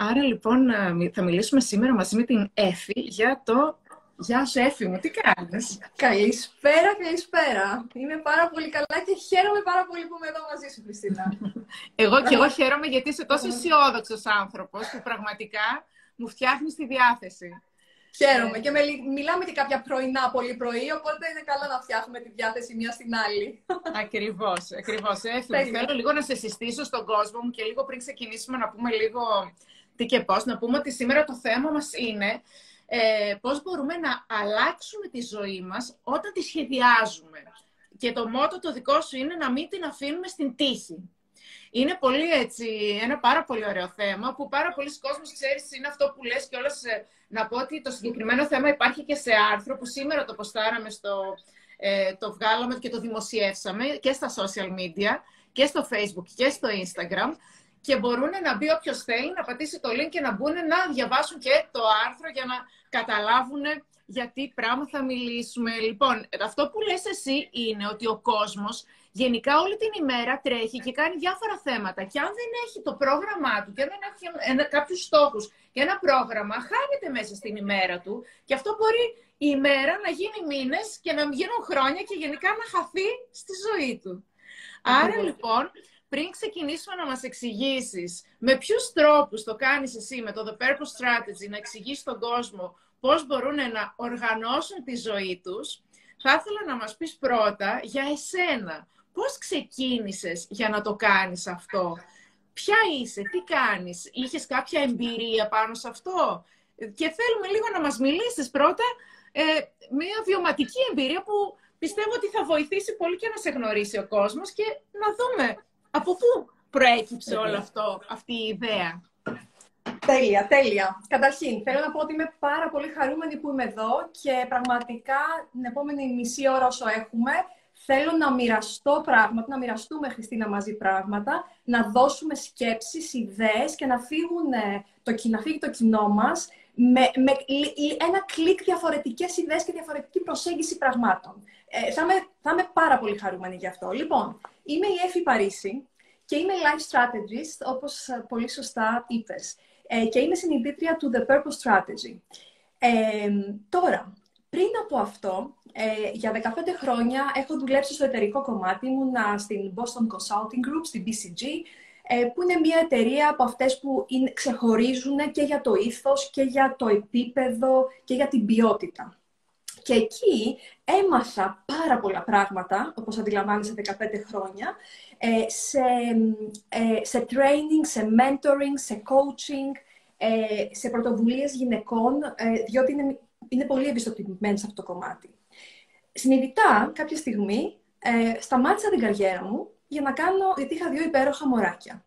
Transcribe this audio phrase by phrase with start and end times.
[0.00, 3.78] Άρα λοιπόν ε, θα μιλήσουμε σήμερα μαζί με την Εφη για το...
[4.20, 7.86] Γεια σου Εφη μου, τι κάνεις; Καλησπέρα, καλησπέρα.
[7.94, 11.24] Είμαι πάρα πολύ καλά και χαίρομαι πάρα πολύ που είμαι εδώ μαζί σου, Χριστίνα.
[12.04, 15.66] εγώ και εγώ χαίρομαι γιατί είσαι τόσο αισιόδοξος άνθρωπος που πραγματικά
[16.16, 17.48] μου φτιάχνεις τη διάθεση.
[18.16, 18.58] Χαίρομαι.
[18.58, 18.80] Και με,
[19.16, 23.10] μιλάμε και κάποια πρωινά πολύ πρωί, οπότε είναι καλό να φτιάχνουμε τη διάθεση μία στην
[23.24, 23.46] άλλη.
[24.04, 25.18] Ακριβώς, ακριβώς.
[25.76, 29.22] Θέλω λίγο να σε συστήσω στον κόσμο μου και λίγο πριν ξεκινήσουμε να πούμε λίγο
[29.98, 30.44] τι και πώς.
[30.44, 32.42] Να πούμε ότι σήμερα το θέμα μας είναι
[32.86, 37.42] ε, πώς μπορούμε να αλλάξουμε τη ζωή μας όταν τη σχεδιάζουμε.
[37.98, 41.10] Και το μότο το δικό σου είναι να μην την αφήνουμε στην τύχη.
[41.70, 46.12] Είναι πολύ έτσι, ένα πάρα πολύ ωραίο θέμα που πάρα πολλοί κόσμος ξέρεις είναι αυτό
[46.16, 46.82] που λες και όλες
[47.28, 51.34] να πω ότι το συγκεκριμένο θέμα υπάρχει και σε άρθρο που σήμερα το ποστάραμε στο,
[51.76, 55.12] ε, το βγάλαμε και το δημοσιεύσαμε και στα social media
[55.52, 57.30] και στο facebook και στο instagram
[57.88, 61.38] και μπορούν να μπει όποιος θέλει να πατήσει το link και να μπουν να διαβάσουν
[61.38, 62.56] και το άρθρο για να
[62.96, 63.64] καταλάβουν
[64.06, 65.70] γιατί πράγμα θα μιλήσουμε.
[65.88, 66.16] Λοιπόν,
[66.48, 68.76] αυτό που λες εσύ είναι ότι ο κόσμος
[69.22, 72.02] γενικά όλη την ημέρα τρέχει και κάνει διάφορα θέματα.
[72.10, 75.98] Και αν δεν έχει το πρόγραμμά του και δεν έχει ένα, κάποιους στόχους και ένα
[76.04, 78.14] πρόγραμμα, χάνεται μέσα στην ημέρα του.
[78.46, 79.04] Και αυτό μπορεί
[79.46, 83.08] η ημέρα να γίνει μήνες και να γίνουν χρόνια και γενικά να χαθεί
[83.40, 84.12] στη ζωή του.
[84.82, 85.64] Άρα λοιπόν,
[86.08, 90.92] πριν ξεκινήσουμε να μας εξηγήσεις με ποιους τρόπους το κάνεις εσύ με το The Purpose
[90.98, 95.80] Strategy, να εξηγήσεις τον κόσμο πώς μπορούν να οργανώσουν τη ζωή τους,
[96.22, 98.86] θα ήθελα να μας πεις πρώτα για εσένα.
[99.12, 101.98] Πώς ξεκίνησες για να το κάνεις αυτό;
[102.52, 106.44] Ποια είσαι, τι κάνεις, είχες κάποια εμπειρία πάνω σε αυτό;
[106.76, 108.84] Και θέλουμε λίγο να μας μιλήσεις πρώτα
[109.32, 109.42] ε,
[109.90, 114.52] μια βιωματική εμπειρία που πιστεύω ότι θα βοηθήσει πολύ και να σε γνωρίσει ο κόσμος
[114.52, 115.56] και να δούμε
[115.90, 119.02] από πού προέκυψε όλο αυτό, αυτή η ιδέα;
[120.06, 121.04] Τέλεια, τέλεια.
[121.08, 125.20] Καταρχήν, θέλω να πω ότι είμαι πάρα πολύ χαρούμενη που είμαι εδώ και πραγματικά
[125.52, 127.32] την επόμενη μισή ώρα όσο έχουμε,
[127.72, 133.98] θέλω να μοιραστώ πράγματα, να μοιραστούμε, Χριστίνα, μαζί πράγματα, να δώσουμε σκέψεις, ιδέες και να,
[133.98, 134.50] φύγουν,
[135.02, 137.32] το, να φύγει το κοινό μας με, με
[138.06, 141.44] ένα κλικ διαφορετικές ιδέες και διαφορετική προσέγγιση πραγμάτων.
[141.68, 143.90] Ε, θα, είμαι, θα είμαι πάρα πολύ χαρούμενη γι' αυτό.
[143.90, 145.88] Λοιπόν, είμαι η Εφη Παρίσι
[146.24, 149.56] και είμαι life strategist, όπως πολύ σωστά είπες.
[149.86, 152.16] Ε, και είμαι συνειδήτρια του The Purpose Strategy.
[152.78, 153.30] Ε,
[153.68, 154.12] τώρα,
[154.48, 160.06] πριν από αυτό, ε, για 15 χρόνια έχω δουλέψει στο εταιρικό κομμάτι, ήμουν στην Boston
[160.14, 161.44] Consulting Group, στην BCG,
[162.02, 166.42] ε, που είναι μια εταιρεία από αυτές που είναι, ξεχωρίζουν και για το ήθος και
[166.42, 169.17] για το επίπεδο και για την ποιότητα.
[169.88, 174.76] Και εκεί έμαθα πάρα πολλά πράγματα, όπως αντιλαμβάνεσαι 15 χρόνια,
[175.18, 175.80] ε, σε,
[176.68, 179.80] ε, σε training, σε mentoring, σε coaching,
[180.16, 182.14] ε, σε πρωτοβουλίες γυναικών,
[182.66, 183.18] διότι είναι,
[183.48, 185.30] είναι πολύ εμπιστοποιημένη σε αυτό το κομμάτι.
[186.12, 187.76] Συνειδητά, κάποια στιγμή,
[188.40, 192.04] σταμάτησα την καριέρα μου για να κάνω, γιατί είχα δύο υπέροχα μωράκια.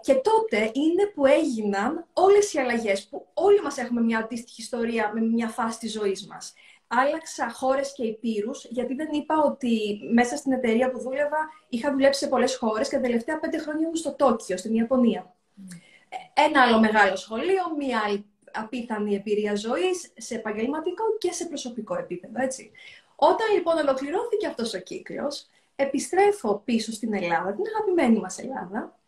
[0.00, 5.10] και τότε είναι που έγιναν όλες οι αλλαγές, που όλοι μας έχουμε μια αντίστοιχη ιστορία
[5.14, 6.54] με μια φάση της ζωής μας
[6.94, 11.38] άλλαξα χώρες και υπήρους, γιατί δεν είπα ότι μέσα στην εταιρεία που δούλευα
[11.68, 15.34] είχα δουλέψει σε πολλές χώρες και τα τελευταία πέντε χρόνια ήμουν στο Τόκιο, στην Ιαπωνία.
[16.34, 22.42] Ένα άλλο μεγάλο σχολείο, μία άλλη απίθανη εμπειρία ζωής σε επαγγελματικό και σε προσωπικό επίπεδο,
[22.42, 22.70] έτσι.
[23.16, 28.98] Όταν λοιπόν ολοκληρώθηκε αυτός ο κύκλος, επιστρέφω πίσω στην Ελλάδα, την αγαπημένη μας Ελλάδα,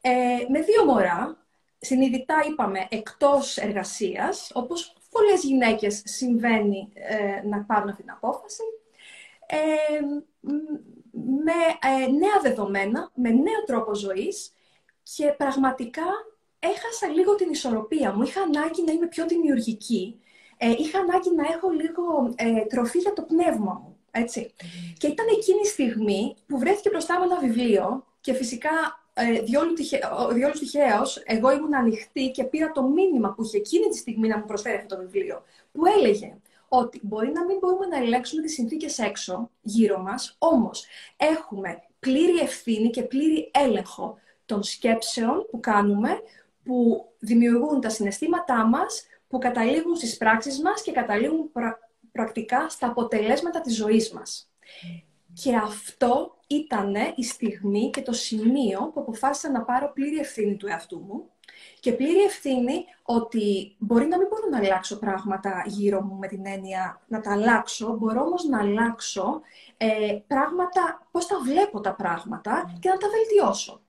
[0.00, 0.10] ε,
[0.48, 1.36] με δύο μωρά,
[1.78, 8.62] συνειδητά είπαμε εκτός εργασίας, όπως πολλές γυναίκες συμβαίνει ε, να πάρουν αυτή την απόφαση.
[9.46, 10.00] Ε,
[11.10, 11.52] με
[11.82, 14.52] ε, νέα δεδομένα, με νέο τρόπο ζωής
[15.02, 16.06] και πραγματικά
[16.58, 18.22] έχασα λίγο την ισορροπία μου.
[18.22, 20.20] Είχα ανάγκη να είμαι πιο δημιουργική.
[20.56, 23.96] Ε, είχα ανάγκη να έχω λίγο ε, τροφή για το πνεύμα μου.
[24.10, 24.52] Έτσι.
[24.98, 29.72] Και ήταν εκείνη η στιγμή που βρέθηκε μπροστά μου ένα βιβλίο και φυσικά ε, διόλου,
[29.72, 30.00] τυχε,
[30.52, 34.44] τυχαίως, εγώ ήμουν ανοιχτή και πήρα το μήνυμα που είχε εκείνη τη στιγμή να μου
[34.44, 36.36] προσφέρει αυτό το βιβλίο, που έλεγε
[36.68, 42.38] ότι μπορεί να μην μπορούμε να ελέγξουμε τις συνθήκες έξω, γύρω μας, όμως έχουμε πλήρη
[42.38, 46.20] ευθύνη και πλήρη έλεγχο των σκέψεων που κάνουμε,
[46.64, 51.50] που δημιουργούν τα συναισθήματά μας, που καταλήγουν στις πράξεις μας και καταλήγουν
[52.12, 54.50] πρακτικά στα αποτελέσματα της ζωής μας.
[55.42, 60.66] Και αυτό ήταν η στιγμή και το σημείο που αποφάσισα να πάρω πλήρη ευθύνη του
[60.66, 61.28] εαυτού μου
[61.80, 66.46] και πλήρη ευθύνη ότι μπορεί να μην μπορώ να αλλάξω πράγματα γύρω μου με την
[66.46, 69.40] έννοια να τα αλλάξω, μπορώ όμως να αλλάξω
[69.76, 73.80] ε, πράγματα, πώς τα βλέπω τα πράγματα και να τα βελτιώσω.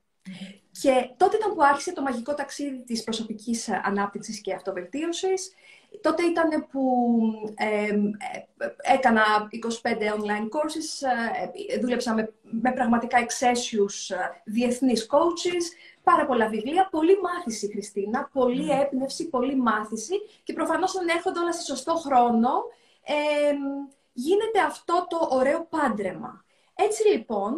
[0.82, 5.54] Και τότε ήταν που άρχισε το μαγικό ταξίδι της προσωπικής ανάπτυξης και αυτοβελτίωσης.
[6.02, 6.82] Τότε ήταν που
[7.56, 7.98] ε,
[8.94, 9.24] έκανα
[9.82, 11.08] 25 online courses,
[11.70, 15.64] ε, δούλεψα με, με πραγματικά εξαίσιους ε, διεθνείς coaches,
[16.04, 18.84] πάρα πολλά βιβλία, πολλή μάθηση, Χριστίνα, πολλή mm.
[18.84, 22.50] έμπνευση, πολλή μάθηση και προφανώς αν έρχονται όλα σε σωστό χρόνο,
[24.14, 26.46] γίνεται αυτό το ωραίο πάντρεμα.
[26.76, 27.56] Έτσι λοιπόν,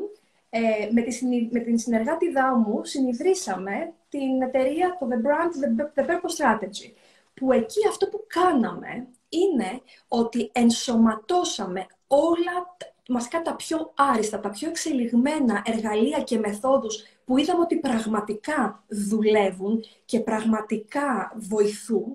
[0.49, 2.25] ε, με, τη, με την συνεργάτη
[2.65, 6.91] μου συνειδρήσαμε την εταιρεία, το The Brand, The, The Purpose Strategy,
[7.39, 12.75] που εκεί αυτό που κάναμε είναι ότι ενσωματώσαμε όλα
[13.09, 19.83] μας τα πιο άριστα, τα πιο εξελιγμένα εργαλεία και μεθόδους που είδαμε ότι πραγματικά δουλεύουν
[20.05, 22.13] και πραγματικά βοηθούν,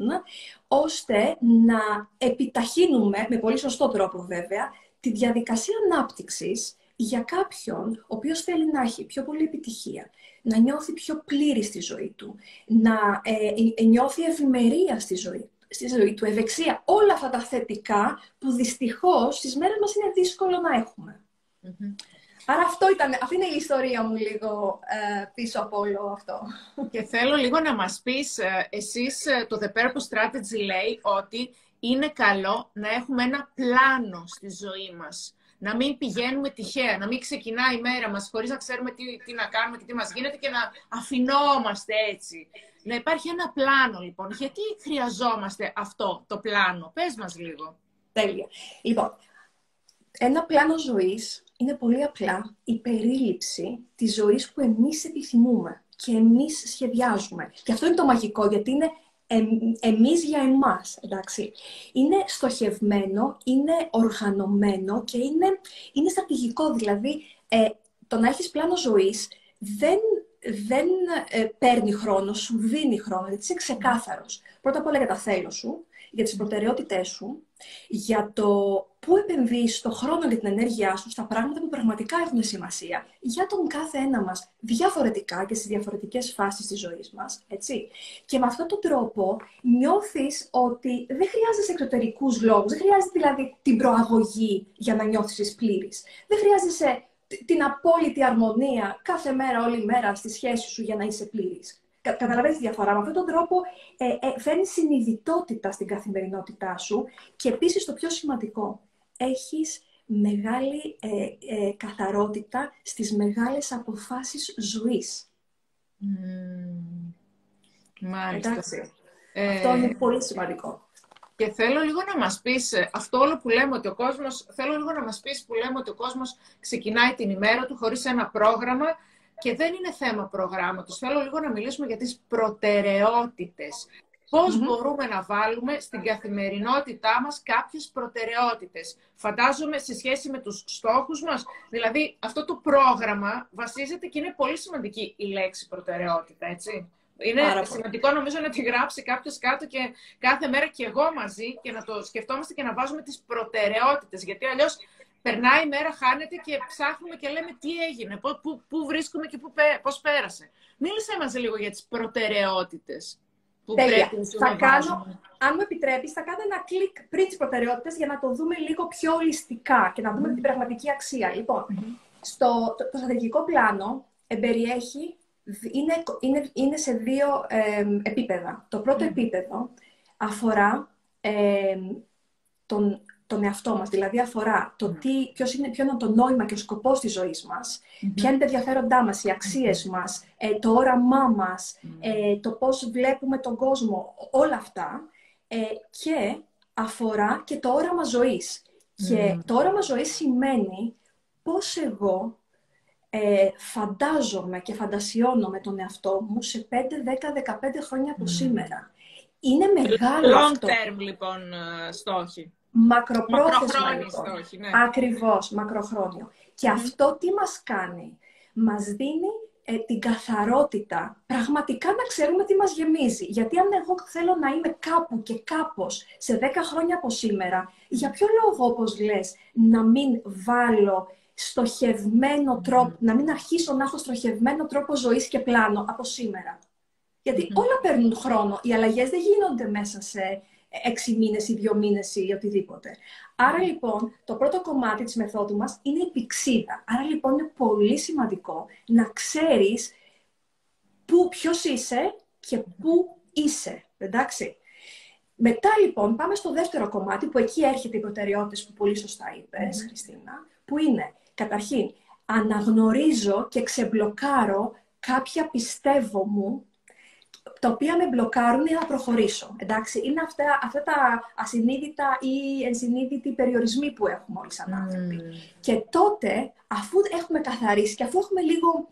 [0.68, 4.70] ώστε να επιταχύνουμε, με πολύ σωστό τρόπο βέβαια,
[5.00, 10.10] τη διαδικασία ανάπτυξης για κάποιον ο οποίος θέλει να έχει πιο πολύ επιτυχία,
[10.42, 12.36] να νιώθει πιο πλήρη στη ζωή του,
[12.66, 13.32] να ε,
[13.76, 19.36] ε νιώθει ευημερία στη ζωή, στη ζωή του, ευεξία, όλα αυτά τα θετικά που δυστυχώς
[19.36, 21.22] στις μέρες μας είναι δύσκολο να εχουμε
[22.46, 26.40] Άρα αυτό ήταν, αυτή είναι η ιστορία μου λίγο ε, πίσω από όλο αυτό.
[26.90, 31.54] Και θέλω λίγο να μας πεις, ε, εσείς ε, το The Purpose Strategy λέει ότι
[31.80, 35.34] είναι καλό να έχουμε ένα πλάνο στη ζωή μας.
[35.62, 39.32] Να μην πηγαίνουμε τυχαία, να μην ξεκινάει η μέρα μας χωρίς να ξέρουμε τι, τι
[39.32, 42.48] να κάνουμε και τι μας γίνεται και να αφινόμαστε έτσι.
[42.82, 44.30] Να υπάρχει ένα πλάνο λοιπόν.
[44.30, 47.78] Γιατί χρειαζόμαστε αυτό το πλάνο; Πες μας λίγο.
[48.12, 48.46] Τέλεια.
[48.82, 49.16] Λοιπόν,
[50.18, 56.62] ένα πλάνο ζωής είναι πολύ απλά η περίληψη της ζωής που εμείς επιθυμούμε και εμείς
[56.70, 57.52] σχεδιάζουμε.
[57.62, 58.90] Και αυτό είναι το μαγικό, γιατί είναι
[59.80, 61.52] εμείς για εμάς, εντάξει.
[61.92, 65.46] Είναι στοχευμένο, είναι οργανωμένο και είναι,
[65.92, 66.74] είναι στρατηγικό.
[66.74, 67.68] Δηλαδή, ε,
[68.06, 69.98] το να έχεις πλάνο ζωής δεν,
[70.68, 70.86] δεν
[71.30, 74.40] ε, παίρνει χρόνο, σου δίνει χρόνο, γιατί είσαι ξεκάθαρος.
[74.60, 77.42] Πρώτα απ' όλα για τα θέλω σου, για τις προτεραιότητές σου,
[77.88, 78.50] για το
[78.98, 83.46] πού επενδύεις το χρόνο και την ενέργειά σου στα πράγματα που πραγματικά έχουν σημασία για
[83.46, 87.88] τον κάθε ένα μας διαφορετικά και στις διαφορετικές φάσεις της ζωής μας, έτσι.
[88.24, 93.76] Και με αυτόν τον τρόπο νιώθεις ότι δεν χρειάζεσαι εξωτερικούς λόγους, δεν χρειάζεται δηλαδή την
[93.76, 96.02] προαγωγή για να νιώθεις πλήρης.
[96.26, 97.04] Δεν χρειάζεσαι
[97.44, 101.81] την απόλυτη αρμονία κάθε μέρα, όλη μέρα στη σχέση σου για να είσαι πλήρης.
[102.02, 102.92] Καταλαβαίνεις τη διαφορά.
[102.92, 103.56] Με αυτόν τον τρόπο
[103.96, 107.04] ε, ε, φέρνει συνειδητότητα στην καθημερινότητά σου
[107.36, 108.80] και επίσης το πιο σημαντικό,
[109.16, 111.08] έχεις μεγάλη ε,
[111.56, 115.26] ε, καθαρότητα στις μεγάλες αποφάσεις ζωής.
[116.00, 117.12] Mm.
[118.00, 118.50] Μάλιστα.
[119.50, 120.86] Αυτό είναι πολύ σημαντικό.
[121.36, 124.92] Και θέλω λίγο να μας πεις, αυτό όλο που λέμε ότι ο κόσμος, θέλω λίγο
[124.92, 128.86] να μας πεις που λέμε ότι ο κόσμος ξεκινάει την ημέρα του χωρίς ένα πρόγραμμα
[129.42, 130.98] και δεν είναι θέμα προγράμματος.
[130.98, 133.86] Θέλω λίγο να μιλήσουμε για τις προτεραιότητες.
[134.30, 141.22] Πώς μπορούμε να βάλουμε στην καθημερινότητά μας κάποιες προτεραιότητες; Φαντάζομαι σε σχέση με τους στόχους
[141.22, 141.44] μας.
[141.70, 146.90] Δηλαδή, αυτό το πρόγραμμα βασίζεται και είναι πολύ σημαντική η λέξη προτεραιότητα, έτσι.
[147.18, 149.78] Είναι σημαντικό νομίζω να τη γράψει κάποιος κάτω και
[150.18, 154.24] κάθε μέρα και εγώ μαζί και να το σκεφτόμαστε και να βάζουμε τις προτεραιότητες.
[154.24, 154.76] Γιατί αλλιώς
[155.22, 159.52] περνάει η μέρα, χάνεται και ψάχνουμε και λέμε τι έγινε, πού, πού βρίσκουμε και πού,
[159.82, 160.50] πώς πέρασε.
[160.76, 163.18] Μίλησε μας λίγο για τις προτεραιότητες
[163.64, 164.08] που Τέλεια.
[164.08, 168.18] πρέπει θα κάνω, Αν μου επιτρέπεις, θα κάνω ένα κλικ πριν τις προτεραιότητες για να
[168.18, 171.34] το δούμε λίγο πιο ολιστικά και να δούμε την πραγματική αξία.
[171.34, 171.66] Λοιπόν,
[172.20, 175.16] στο, το, το στρατηγικό πλάνο εμπεριέχει,
[175.72, 177.26] είναι, είναι, είναι σε δύο
[178.02, 178.66] επίπεδα.
[178.68, 179.70] Το πρώτο επίπεδο
[180.16, 181.76] αφορά ε,
[182.66, 183.00] τον
[183.32, 184.98] τον εαυτό μας, δηλαδή αφορά το ναι.
[184.98, 187.80] τι, ποιος είναι, ποιο είναι το νόημα και ο σκοπός της ζωής μας,
[188.14, 192.90] ποια είναι τα ενδιαφέροντά μας, οι αξίες μας, ε, το όραμά μας, ε, το πώς
[192.90, 195.02] βλέπουμε τον κόσμο, όλα αυτά.
[195.48, 195.58] Ε,
[195.90, 196.36] και
[196.74, 198.62] αφορά και το όραμα ζωής.
[199.08, 200.94] Και το όραμα ζωής σημαίνει
[201.42, 202.38] πώς εγώ
[203.10, 208.90] ε, φαντάζομαι και φαντασιώνομαι τον εαυτό μου σε 5, 10, 15 χρόνια από σήμερα.
[209.40, 210.68] Είναι μεγάλο Long αυτό.
[210.68, 211.40] term, λοιπόν,
[211.90, 212.52] στόχοι.
[212.72, 214.24] Μακροπρόθεσμα, λοιπόν.
[214.58, 214.70] ναι.
[214.84, 216.30] Ακριβώς, μακροχρόνιο.
[216.54, 218.18] Και αυτό τι μας κάνει;
[218.52, 219.28] Μας δίνει
[219.64, 223.24] ε, την καθαρότητα, πραγματικά να ξέρουμε τι μας γεμίζει.
[223.24, 228.10] Γιατί αν εγώ θέλω να είμαι κάπου και κάπως σε 10 χρόνια από σήμερα, για
[228.10, 234.66] ποιο λόγο, όπως λες, να μην βάλω στοχευμένο τρόπο, να μην αρχίσω να έχω στοχευμένο
[234.66, 236.58] τρόπο ζωής και πλάνο από σήμερα;
[237.54, 238.60] όλα παίρνουν χρόνο.
[238.62, 240.42] Οι αλλαγές δεν γίνονται μέσα σε
[240.84, 242.96] έξι μήνες ή δύο μήνες ή οτιδήποτε.
[243.36, 246.84] Άρα λοιπόν το πρώτο κομμάτι της μεθόδου μας είναι η πηξίδα.
[246.86, 249.92] Άρα λοιπόν είναι πολύ σημαντικό να ξέρεις
[251.04, 254.56] Πού, ποιος είσαι και πού είσαι, εντάξει.
[255.34, 259.84] Μετά λοιπόν πάμε στο δεύτερο κομμάτι που εκεί έρχεται οι προτεραιότητε που πολύ σωστά είπες,
[259.88, 261.92] Χριστίνα, που είναι καταρχήν
[262.24, 266.66] αναγνωρίζω και ξεμπλοκάρω κάποια πιστεύω μου
[267.62, 269.54] τα οποία με μπλοκάρουν για να προχωρήσω.
[269.56, 275.22] Εντάξει, είναι αυτά, αυτά τα ασυνείδητα ή ενσυνείδητοι περιορισμοί που έχουμε όλοι σαν άνθρωποι.
[275.60, 278.88] Και τότε, αφού έχουμε καθαρίσει και αφού έχουμε λίγο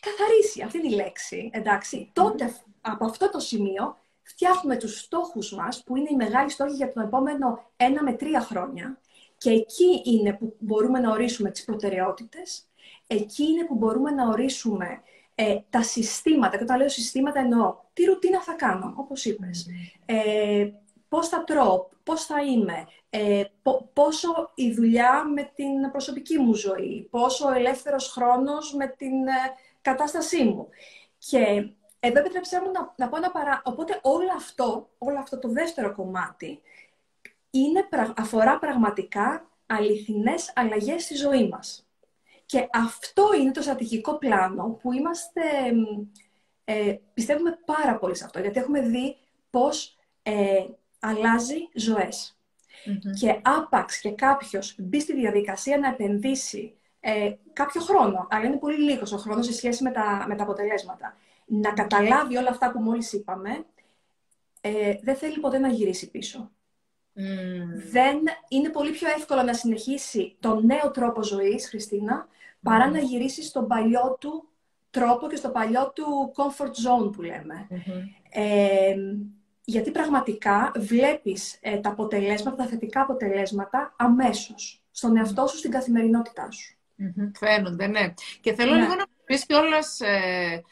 [0.00, 5.82] καθαρίσει, αυτή είναι η λέξη, εντάξει, τότε από αυτό το σημείο φτιάχνουμε τους στόχους μας,
[5.82, 8.98] που είναι οι μεγάλοι στόχοι για τον επόμενο ένα με τρία χρόνια.
[9.38, 12.64] Και εκεί είναι που μπορούμε να ορίσουμε τις προτεραιότητες,
[13.06, 15.00] εκεί είναι που μπορούμε να ορίσουμε
[15.40, 16.56] ε, τα συστήματα.
[16.56, 19.66] Και όταν λέω συστήματα εννοώ τι ρουτίνα θα κάνω, όπως είπες.
[20.06, 20.70] Ε,
[21.08, 23.44] πώς θα τρώω, πώς θα είμαι, ε,
[23.92, 29.54] πόσο η δουλειά με την προσωπική μου ζωή, πόσο ο ελεύθερος χρόνος με την ε,
[29.82, 30.68] κατάστασή μου.
[31.18, 31.70] Και
[32.00, 33.62] εδώ επιτρέψτε μου να, να πω ένα παρά...
[33.64, 36.60] Οπότε όλο αυτό, όλο αυτό το δεύτερο κομμάτι
[37.50, 41.89] είναι, αφορά πραγματικά αληθινές αλλαγές στη ζωή μας.
[42.50, 45.40] Και αυτό είναι το στρατηγικό πλάνο που είμαστε,
[46.64, 49.16] ε, πιστεύουμε πάρα πολύ σε αυτό, γιατί έχουμε δει
[49.50, 50.64] πώς ε,
[51.00, 51.68] αλλάζει
[53.20, 58.78] Και άπαξ και κάποιος μπει στη διαδικασία να επενδύσει ε, κάποιο χρόνο, αλλά είναι πολύ
[58.78, 61.16] λίγος ο χρόνος σε σχέση με τα, με τα αποτελέσματα,
[61.46, 63.64] να καταλάβει όλα αυτά που μόλις είπαμε,
[64.60, 66.50] ε, δεν θέλει ποτέ να γυρίσει πίσω.
[67.90, 72.28] Δεν είναι πολύ πιο εύκολο να συνεχίσει τον νέο τρόπο ζωής, Χριστίνα,
[72.62, 74.48] παρά να γυρίσεις στον παλιό του
[74.90, 77.66] τρόπο και στο παλιό του comfort zone που λέμε.
[78.30, 78.94] Ε,
[79.64, 86.50] γιατί πραγματικά βλέπεις ε, τα αποτελέσματα, τα θετικά αποτελέσματα αμέσως στον εαυτό σου, στην καθημερινότητά
[86.50, 86.76] σου.
[87.38, 88.14] Φαίνονται, ναι.
[88.40, 88.80] Και θέλω ναι.
[88.80, 90.62] λίγο να πεις κιόλας ε,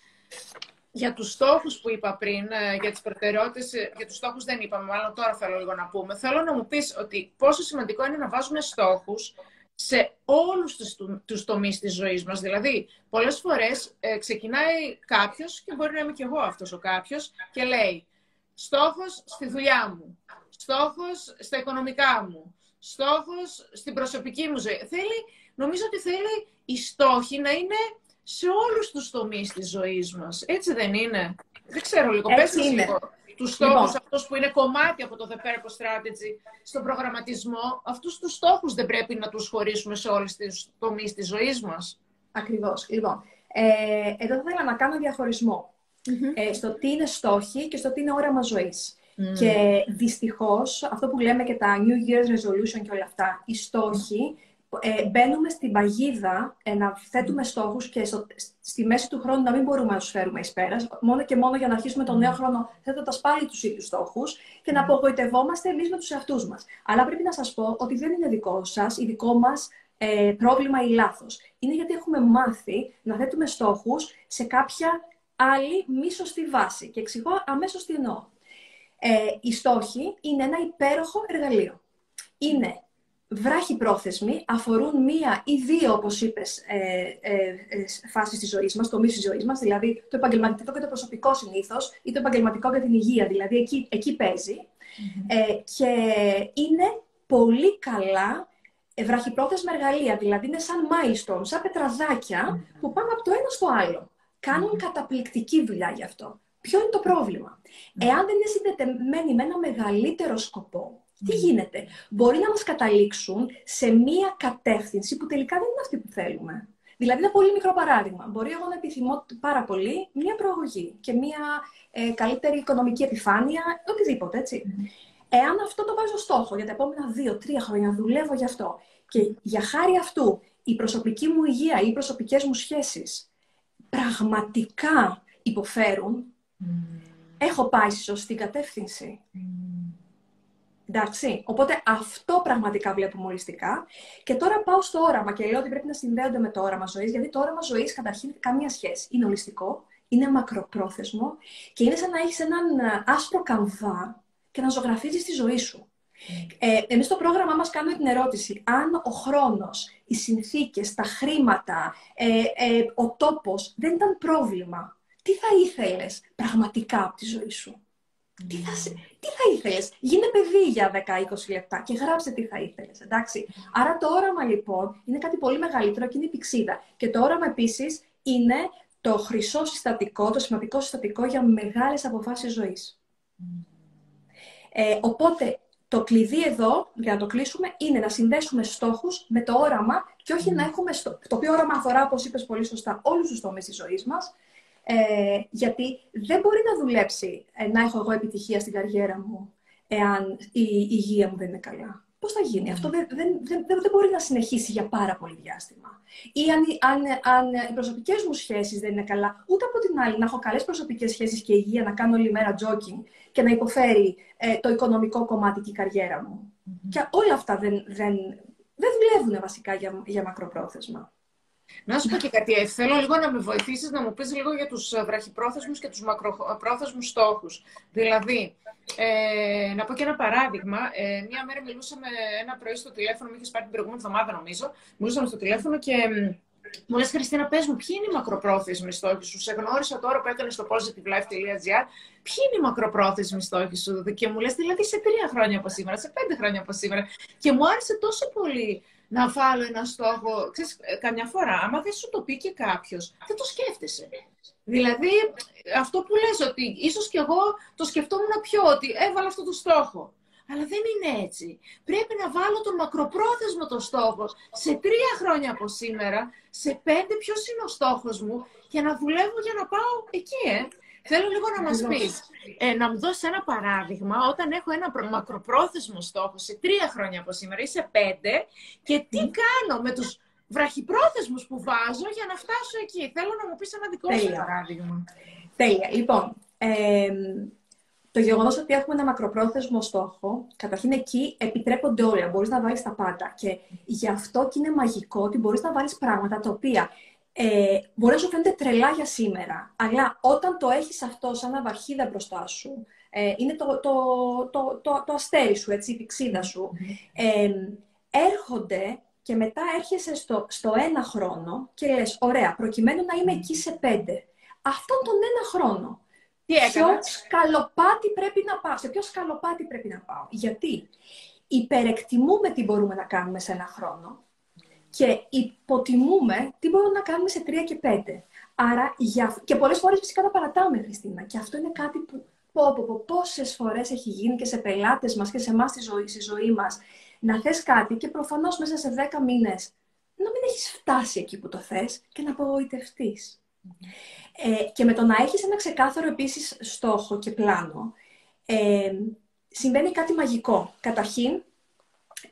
[0.90, 4.60] για τους στόχους που είπα πριν, ε, για τις προτεραιότητες, ε, για τους στόχους δεν
[4.60, 6.16] είπαμε, μάλλον τώρα θέλω λίγο να πούμε.
[6.16, 9.34] Θέλω να μου πεις ότι πόσο σημαντικό είναι να βάζουμε στόχους
[9.74, 12.40] σε όλους τους, τους τομείς της ζωής μας.
[12.40, 17.30] Δηλαδή, πολλές φορές ε, ξεκινάει κάποιος, και μπορεί να είμαι κι εγώ αυτός ο κάποιος,
[17.52, 18.06] και λέει
[18.54, 20.18] «Στόχος στη δουλειά μου,
[20.48, 24.86] στόχος στα οικονομικά μου, στόχος στην προσωπική μου ζωή».
[24.88, 27.76] Θέλει, νομίζω ότι θέλει οι στόχοι να είναι
[28.22, 30.42] σε όλους τους τομείς της ζωής μας.
[30.46, 31.34] Έτσι δεν είναι;
[31.68, 32.28] Δεν ξέρω λίγο.
[32.34, 32.82] Πες είναι.
[32.84, 32.98] λίγο
[33.38, 34.02] τους στόχους λοιπόν.
[34.02, 36.30] αυτούς που είναι κομμάτι από το The Purpose Strategy
[36.62, 37.82] στον προγραμματισμό.
[37.84, 42.00] Αυτούς τους στόχους δεν πρέπει να τους χωρίσουμε σε όλες τις τομείς της ζωής μας.
[42.32, 42.86] Ακριβώς.
[42.88, 43.22] Λοιπόν,
[43.52, 43.62] ε,
[44.18, 44.94] εδώ θα ήθελα να κάνω
[46.34, 48.92] ε, στο τι είναι στόχοι και στο τι είναι όραμα ζωής.
[49.38, 54.36] Και δυστυχώς, αυτό που λέμε και τα New Year's Resolution και όλα αυτά, οι στόχοι
[54.80, 58.26] ε, μπαίνουμε στην παγίδα ε, να θέτουμε στόχους και στο,
[58.60, 61.56] στη μέση του χρόνου να μην μπορούμε να τους φέρουμε εις πέρας, μόνο και μόνο
[61.56, 65.90] για να αρχίσουμε τον νέο χρόνο θέτοντας πάλι τους ίδιους στόχους και να απογοητευόμαστε εμείς
[65.90, 66.64] με τους εαυτούς μας.
[66.84, 70.82] Αλλά πρέπει να σας πω ότι δεν είναι δικό σας ή δικό μας ε, πρόβλημα
[70.82, 71.40] ή λάθος.
[71.58, 75.00] Είναι γιατί έχουμε μάθει να θέτουμε στόχους σε κάποια
[75.36, 76.88] άλλη μη σωστή βάση.
[76.88, 78.24] Και εξηγώ αμέσως τι εννοώ.
[78.98, 79.10] Ε,
[79.40, 81.80] οι στόχοι είναι ένα υπέροχο εργαλείο.
[82.38, 82.82] Είναι
[83.28, 87.34] βράχοι πρόθεσμοι αφορούν μία ή δύο, όπως είπες, ε, ε,
[87.68, 91.34] ε, φάσεις της ζωής μας, τομείς της ζωής μας, δηλαδή το επαγγελματικό και το προσωπικό
[91.34, 94.16] συνήθως ή το επαγγελματικό και την υγεία, δηλαδή εκεί, εκεί
[95.26, 95.86] Ε, και
[96.54, 98.48] είναι πολύ καλά
[98.94, 103.66] ε, βραχυπρόθεσμα εργαλεία, δηλαδή είναι σαν milestone, σαν πετραδάκια που πάνε από το ένα στο
[103.66, 104.10] άλλο.
[104.40, 106.40] Κάνουν καταπληκτική δουλειά γι' αυτό.
[106.60, 107.60] Ποιο είναι το πρόβλημα;
[107.98, 113.90] Εάν δεν είναι συνδεδεμένοι με ένα μεγαλύτερο σκοπό, τι γίνεται; Μπορεί να μας καταλήξουν σε
[113.90, 116.68] μία κατεύθυνση που τελικά δεν είναι αυτή που θέλουμε.
[116.96, 118.26] Δηλαδή, ένα πολύ μικρό παράδειγμα.
[118.26, 121.38] Μπορεί εγώ να επιθυμώ πάρα πολύ μία προαγωγή και μία
[121.90, 124.62] ε, καλύτερη οικονομική επιφάνεια, οτιδήποτε, έτσι.
[125.28, 129.60] Εάν αυτό το βάζω στόχο για τα επόμενα δύο-τρία χρόνια, δουλεύω γι' αυτό και για
[129.60, 133.30] χάρη αυτού η προσωπική μου υγεία ή οι προσωπικές μου σχέσεις
[133.88, 136.24] πραγματικά υποφέρουν,
[137.38, 139.20] έχω πάει στη σωστή κατεύθυνση.
[140.88, 141.42] Εντάξει.
[141.46, 143.86] Οπότε αυτό πραγματικά βλέπουμε ολιστικά.
[144.22, 147.10] Και τώρα πάω στο όραμα και λέω ότι πρέπει να συνδέονται με το όραμα ζωής,
[147.10, 149.08] γιατί το όραμα ζωής καταρχήν καμία σχέση.
[149.10, 151.36] Είναι ολιστικό, είναι μακροπρόθεσμο
[151.72, 155.88] και είναι σαν να έχεις έναν ε, άσπρο καμβά και να ζωγραφίζεις τη ζωή σου.
[156.58, 161.94] Ε, Εμείς στο πρόγραμμά μας κάνουμε την ερώτηση αν ο χρόνος, οι συνθήκες, τα χρήματα,
[162.14, 164.96] ε, ε, ο τόπος δεν ήταν πρόβλημα.
[165.22, 167.80] Τι θα ήθελες πραγματικά από τη ζωή σου;
[168.46, 168.90] Τι θα,
[169.20, 170.90] τι θα ήθελες, γίνε παιδί για
[171.30, 173.46] 10-20 λεπτά και γράψε τι θα ήθελες, εντάξει.
[173.72, 176.82] Άρα το όραμα λοιπόν είναι κάτι πολύ μεγαλύτερο και είναι η πηξίδα.
[176.96, 178.56] Και το όραμα επίσης είναι
[179.00, 183.00] το χρυσό συστατικό, το σημαντικό συστατικό για μεγάλες αποφάσεις ζωής.
[184.72, 189.58] Ε, οπότε, το κλειδί εδώ, για να το κλείσουμε, είναι να συνδέσουμε στόχους με το
[189.58, 193.28] όραμα και όχι να έχουμε, στο, το οποίο όραμα αφορά, όπως είπες πολύ σωστά, όλους
[193.28, 194.34] τους τομείς της ζωής μας,
[194.90, 199.52] ε, γιατί δεν μπορεί να δουλέψει ε, να έχω εγώ επιτυχία στην καριέρα μου,
[199.86, 202.06] εάν η, η υγεία μου δεν είναι καλά.
[202.18, 206.02] Πώς θα γίνει; Αυτό δεν, δεν, δεν, δεν μπορεί να συνεχίσει για πάρα πολύ διάστημα.
[206.32, 210.18] Ή αν, αν, αν οι προσωπικές μου σχέσεις δεν είναι καλά, ούτε από την άλλη
[210.18, 213.02] να έχω καλές προσωπικές σχέσεις και υγεία, να κάνω όλη μέρα jogging
[213.32, 216.52] και να υποφέρει ε, το οικονομικό κομμάτι και η καριέρα μου.
[216.88, 218.16] Και όλα αυτά δεν, δεν,
[218.74, 221.12] δεν δουλεύουν βασικά για, για μακροπρόθεσμα.
[221.84, 224.54] Να σου πω και κάτι, ε, θέλω λίγο να με βοηθήσεις να μου πεις λίγο
[224.54, 227.62] για τους ε, βραχυπρόθεσμους και τους μακροπρόθεσμους στόχους.
[227.92, 228.56] Δηλαδή,
[228.96, 230.78] ε, να πω και ένα παράδειγμα.
[230.94, 232.06] Ε, μία μέρα μιλούσαμε
[232.42, 235.94] ένα πρωί στο τηλέφωνο, με είχες πάρει την προηγούμενη εβδομάδα νομίζω, μιλούσαμε στο τηλέφωνο και
[236.86, 240.28] μου λες, Χριστίνα, πες μου, ποιοι είναι οι μακροπρόθεσμοι στόχοι σου; Σε γνώρισα τώρα που
[240.28, 241.84] έκανες στο positivelife.gr.
[242.26, 245.96] Ποιοι είναι οι μακροπρόθεσμοι στόχοι σου; Και μου λες, δηλαδή σε τρία χρόνια από σήμερα,
[245.98, 247.08] σε πέντε χρόνια από σήμερα.
[247.38, 250.50] Και μου άρεσε τόσο πολύ να βάλω ένα στόχο.
[250.50, 254.08] Ξέρεις, ε, καμιά φορά, άμα δεν σου το πει και κάποιος, δεν το σκέφτεσαι.
[254.64, 255.10] Δηλαδή,
[255.76, 257.42] αυτό που λες ότι ίσως και εγώ
[257.74, 260.12] το σκεφτόμουν πιο, ότι έβαλα αυτό το στόχο.
[260.50, 261.58] Αλλά δεν είναι έτσι.
[261.84, 264.24] Πρέπει να βάλω τον μακροπρόθεσμο το στόχο.
[264.52, 269.40] Σε τρία χρόνια από σήμερα, σε πέντε ποιο είναι ο στόχος μου, για να δουλεύω
[269.42, 270.68] για να πάω εκεί, ε.
[271.10, 272.22] Θέλω λίγο να μας πεις,
[272.58, 277.32] ε, να μου δώσεις ένα παράδειγμα, όταν έχω ένα μακροπρόθεσμο στόχο σε τρία χρόνια από
[277.32, 278.46] σήμερα ή σε πέντε
[278.82, 283.12] και τι κάνω με τους βραχυπρόθεσμους που βάζω για να φτάσω εκεί.
[283.14, 285.04] Θέλω να μου πεις ένα δικό σου παράδειγμα.
[285.56, 285.88] Τέλεια.
[285.92, 287.08] Λοιπόν, ε,
[288.10, 292.28] το γεγονός ότι έχουμε ένα μακροπρόθεσμο στόχο, καταρχήν εκεί επιτρέπονται όλα.
[292.28, 293.32] Μπορείς να βάλεις τα πάντα.
[293.36, 296.90] Και γι' αυτό και είναι μαγικό ότι μπορείς να βάλεις πράγματα τα οποία
[297.40, 302.06] ε, μπορεί να σου φαίνεται τρελά για σήμερα, αλλά όταν το έχεις αυτό σαν ναυαρχίδα
[302.06, 303.92] μπροστά σου, ε, είναι το, το,
[304.52, 306.70] το, το, το αστέρι σου, έτσι, η πηξίδα σου,
[307.12, 307.50] ε,
[308.10, 313.54] έρχονται και μετά έρχεσαι στο, στο ένα χρόνο και λες, ωραία, προκειμένου να είμαι εκεί
[313.54, 314.24] σε πέντε.
[314.62, 316.00] Αυτόν τον ένα χρόνο,
[316.46, 320.26] Τι ποιος σκαλοπάτι πρέπει να πάω, σε ποιο σκαλοπάτι πρέπει να πάω.
[320.30, 320.88] Γιατί
[321.48, 324.26] υπερεκτιμούμε τι μπορούμε να κάνουμε σε ένα χρόνο
[324.98, 328.24] και υποτιμούμε τι μπορούμε να κάνουμε σε τρία και πέντε.
[328.54, 329.42] Άρα, για...
[329.44, 331.22] και πολλές φορές φυσικά τα παρατάμε, Χριστίνα.
[331.22, 335.14] Και αυτό είναι κάτι που πω, πω, πω, πόσες φορές έχει γίνει και σε πελάτες
[335.14, 336.78] μας και σε εμάς στη ζωή, στη ζωή μας
[337.18, 339.70] να θες κάτι και προφανώς μέσα σε δέκα μήνες
[340.14, 343.42] να μην έχεις φτάσει εκεί που το θες και να απογοητευτείς.
[344.36, 347.92] Ε, και με το να έχεις ένα ξεκάθαρο επίσης στόχο και πλάνο,
[348.46, 348.92] ε,
[349.48, 350.74] συμβαίνει κάτι μαγικό.
[350.80, 351.42] Καταρχήν,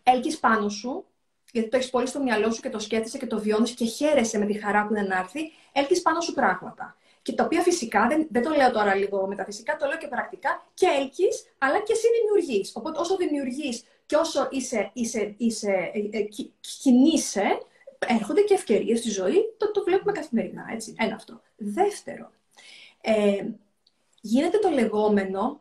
[0.02, 1.04] έλκεις πάνω σου
[1.52, 4.38] γιατί το έχεις πολύ στο μυαλό σου και το σκέφτεσαι και το βιώνεις και χαίρεσαι
[4.38, 6.96] με τη χαρά που είναι να έρθει, έλθεις πάνω σου πράγματα.
[7.22, 10.66] Και τα οποία φυσικά, δεν, δεν το λέω τώρα λίγο μεταφυσικά, το λέω και πρακτικά,
[10.74, 12.72] και έλκεις, αλλά και εσύ δημιουργείς.
[12.74, 16.28] Οπότε όσο δημιουργείς και όσο είσαι, είσαι, είσαι, ε, ε,
[16.82, 17.58] κινείσαι,
[17.98, 20.94] έρχονται και ευκαιρίες στη ζωή, το, το βλέπουμε καθημερινά, έτσι.
[20.98, 21.40] Ένα αυτό.
[21.56, 22.30] Δεύτερο,
[23.00, 23.46] ε,
[24.20, 25.60] γίνεται το λεγόμενο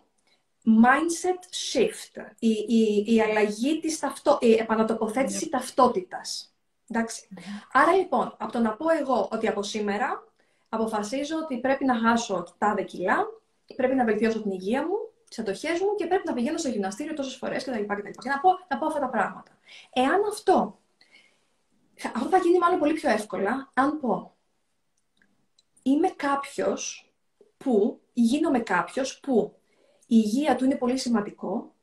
[0.65, 1.41] mindset
[1.73, 5.51] shift, η, η, η αλλαγή της ταυτό, η επανατοποθέτηση yeah.
[5.51, 6.56] ταυτότητας.
[6.89, 7.28] Εντάξει.
[7.71, 10.23] Άρα λοιπόν, από το να πω εγώ ότι από σήμερα
[10.69, 13.17] αποφασίζω ότι πρέπει να χάσω τάδε κιλά,
[13.75, 14.95] πρέπει να βελτιώσω την υγεία μου,
[15.30, 17.84] τις ατοχέ μου και πρέπει να πηγαίνω στο γυμναστήριο τόσες φορές κτλ.
[18.21, 19.58] Και να πω, να πω αυτά τα πράγματα.
[19.93, 20.80] Εάν αυτό,
[22.15, 24.36] αυτό θα γίνει μάλλον πολύ πιο εύκολα, αν πω
[25.82, 27.13] είμαι κάποιος
[27.58, 29.64] που, γίνομαι κάποιος που η
[30.17, 31.73] υγεία του είναι πολύ σημαντικό,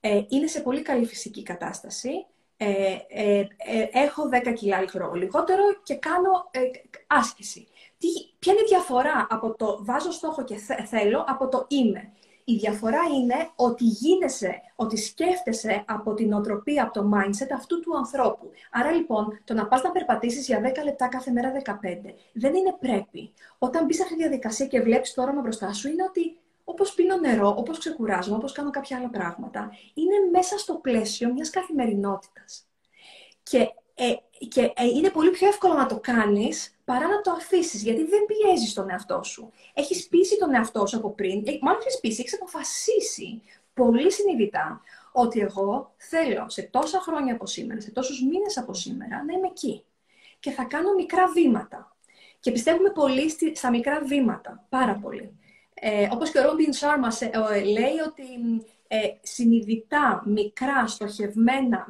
[0.00, 5.94] ε, είναι σε πολύ καλή φυσική κατάσταση, ε, ε, ε έχω 10 κιλά λιγότερο και
[5.94, 6.60] κάνω ε,
[7.06, 7.68] άσκηση.
[7.98, 10.56] Τι, ποια είναι η διαφορά από το βάζω στόχο και
[10.88, 12.12] θέλω από το είμαι;
[12.44, 17.96] Η διαφορά είναι ότι γίνεσαι, ότι σκέφτεσαι από την οτροπία, από το mindset αυτού του
[17.96, 18.50] ανθρώπου.
[18.70, 21.72] Άρα λοιπόν, το να πας να περπατήσεις για 10 λεπτά κάθε μέρα 15,
[22.32, 23.32] δεν είναι πρέπει.
[23.58, 26.36] Όταν μπεις σε αυτή τη διαδικασία και βλέπεις το όραμα μπροστά σου, είναι ότι
[26.68, 31.50] Όπως πίνω νερό, όπως ξεκουράζομαι, όπως κάνω κάποια άλλα πράγματα, είναι μέσα στο πλαίσιο μιας
[31.50, 32.66] καθημερινότητας.
[33.42, 33.58] Και,
[33.94, 34.14] ε,
[34.48, 38.20] και ε, είναι πολύ πιο εύκολο να το κάνεις παρά να το αφήσεις, γιατί δεν
[38.26, 39.52] πιέζεις τον εαυτό σου.
[39.74, 43.42] Έχεις πείσει τον εαυτό σου από πριν, ε, μάλλον έχεις πείσει, έχεις αποφασίσει
[43.74, 44.80] πολύ συνειδητά
[45.12, 49.46] ότι εγώ θέλω σε τόσα χρόνια από σήμερα, σε τόσους μήνες από σήμερα, να είμαι
[49.46, 49.84] εκεί.
[50.40, 51.96] Και θα κάνω μικρά βήματα.
[52.40, 55.38] Και πιστεύουμε πολύ στα μικρά βήματα, πάρα πολύ.
[55.80, 58.24] Ε, όπως και ο Ρόμπιν Σάρμα ε, λέει ότι
[58.88, 61.86] ε, συνειδητά, μικρά, στοχευμένα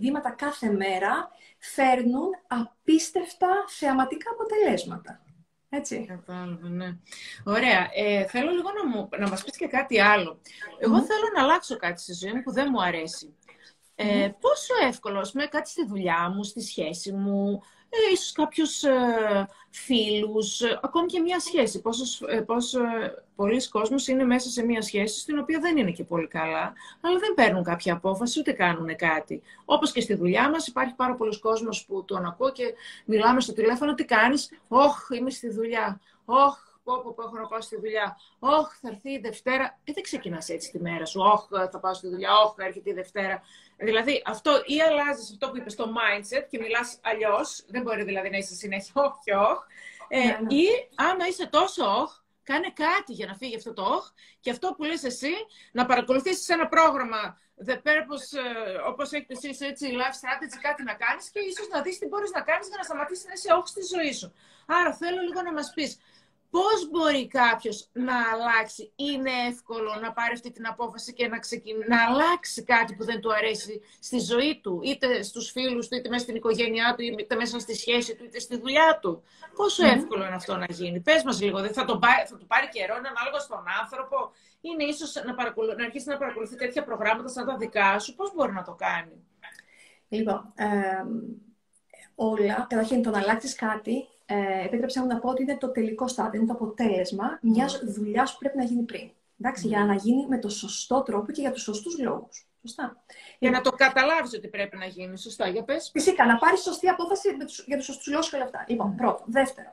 [0.00, 5.22] βήματα κάθε μέρα φέρνουν απίστευτα θεαματικά αποτελέσματα.
[5.70, 6.04] Έτσι.
[6.08, 6.96] Κατάλαβα, ναι.
[7.44, 7.88] Ωραία.
[7.94, 10.40] Ε, θέλω λίγο να, μου, να μας πεις και κάτι άλλο.
[10.78, 13.36] Εγώ θέλω να αλλάξω κάτι στη ζωή μου που δεν μου αρέσει.
[13.94, 19.48] Ε, Πόσο εύκολος, με κάτι στη δουλειά μου, στη σχέση μου, ε, ίσως κάποιους ε,
[19.70, 21.80] φίλους, ε, ακόμη και μια σχέση.
[21.80, 25.90] Πόσος, ε, πόσο ε, πολλοί κόσμος είναι μέσα σε μια σχέση στην οποία δεν είναι
[25.90, 29.42] και πολύ καλά, αλλά δεν παίρνουν κάποια απόφαση, ούτε κάνουν κάτι.
[29.64, 32.74] Όπως και στη δουλειά μας υπάρχει πάρα πολλοί κόσμος που τον ακούω και
[33.04, 37.46] μιλάμε στο τηλέφωνο, τι κάνεις, όχ, είμαι στη δουλειά, όχ, πω, πω, πω, έχω να
[37.46, 38.16] πάω στη δουλειά.
[38.38, 39.64] Όχ, θα έρθει η Δευτέρα.
[39.84, 41.20] Ε, δεν ξεκινάς έτσι τη μέρα σου.
[41.20, 42.30] Όχ, θα πάω στη δουλειά.
[42.44, 43.42] Όχ, έρχεται η Δευτέρα.
[43.76, 47.64] Δηλαδή, αυτό ή αλλάζεις αυτό που είπες στο mindset και μιλάς αλλιώς.
[47.68, 49.58] Δεν μπορεί δηλαδή να είσαι συνέχεια όχ και όχ.
[50.08, 50.54] Ε, ναι, ναι.
[50.54, 52.10] Ή άμα είσαι τόσο όχ,
[52.42, 54.04] κάνε κάτι για να φύγει αυτό το όχ
[54.40, 55.32] και αυτό που λες εσύ,
[55.72, 60.94] να παρακολουθήσεις ένα πρόγραμμα The Purpose, ε, όπως έχετε εσείς έτσι, Life Strategy, κάτι να
[60.94, 63.66] κάνεις και ίσως να δεις τι μπορείς να κάνεις για να σταματήσεις να είσαι όχ
[63.66, 64.32] στη ζωή σου.
[64.66, 65.98] Άρα θέλω λίγο να μας πεις,
[66.50, 71.88] Πώς μπορεί κάποιος να αλλάξει, είναι εύκολο να πάρει αυτή την απόφαση και να, ξεκινήσει,
[71.88, 76.08] να αλλάξει κάτι που δεν του αρέσει στη ζωή του, είτε στους φίλους του, είτε
[76.08, 79.22] μέσα στην οικογένειά του, είτε μέσα στη σχέση του, είτε στη δουλειά του;
[79.54, 82.46] Πόσο εύκολο είναι αυτό να γίνει; Πες μας λίγο, δεν θα, το πάρει, θα του
[82.46, 85.74] πάρει καιρό, είναι ανάλογα στον άνθρωπο, είναι ίσως να, παρακολου...
[85.76, 89.26] να αρχίσει να παρακολουθεί τέτοια προγράμματα σαν τα δικά σου; Πώς μπορεί να το κάνει;
[90.08, 90.66] Λοιπόν, ε,
[92.14, 96.40] όλα, καταρχήν το να αλλάξεις κάτι ε, επέτρεψα να πω ότι είναι το τελικό στάδιο,
[96.40, 99.10] είναι το αποτέλεσμα μιας δουλειάς που πρέπει να γίνει πριν.
[99.40, 102.46] Εντάξει, Για να γίνει με το σωστό τρόπο και για τους σωστούς λόγους.
[102.60, 103.04] Σωστά.
[103.38, 105.18] Για να το καταλάβεις ότι πρέπει να γίνει.
[105.18, 105.90] Σωστά, για πες.
[105.92, 107.28] Φυσικά, να πάρεις σωστή απόφαση
[107.66, 108.64] για τους σωστούς λόγους και όλα αυτά.
[108.68, 109.24] Λοιπόν, πρώτο.
[109.26, 109.72] Δεύτερο.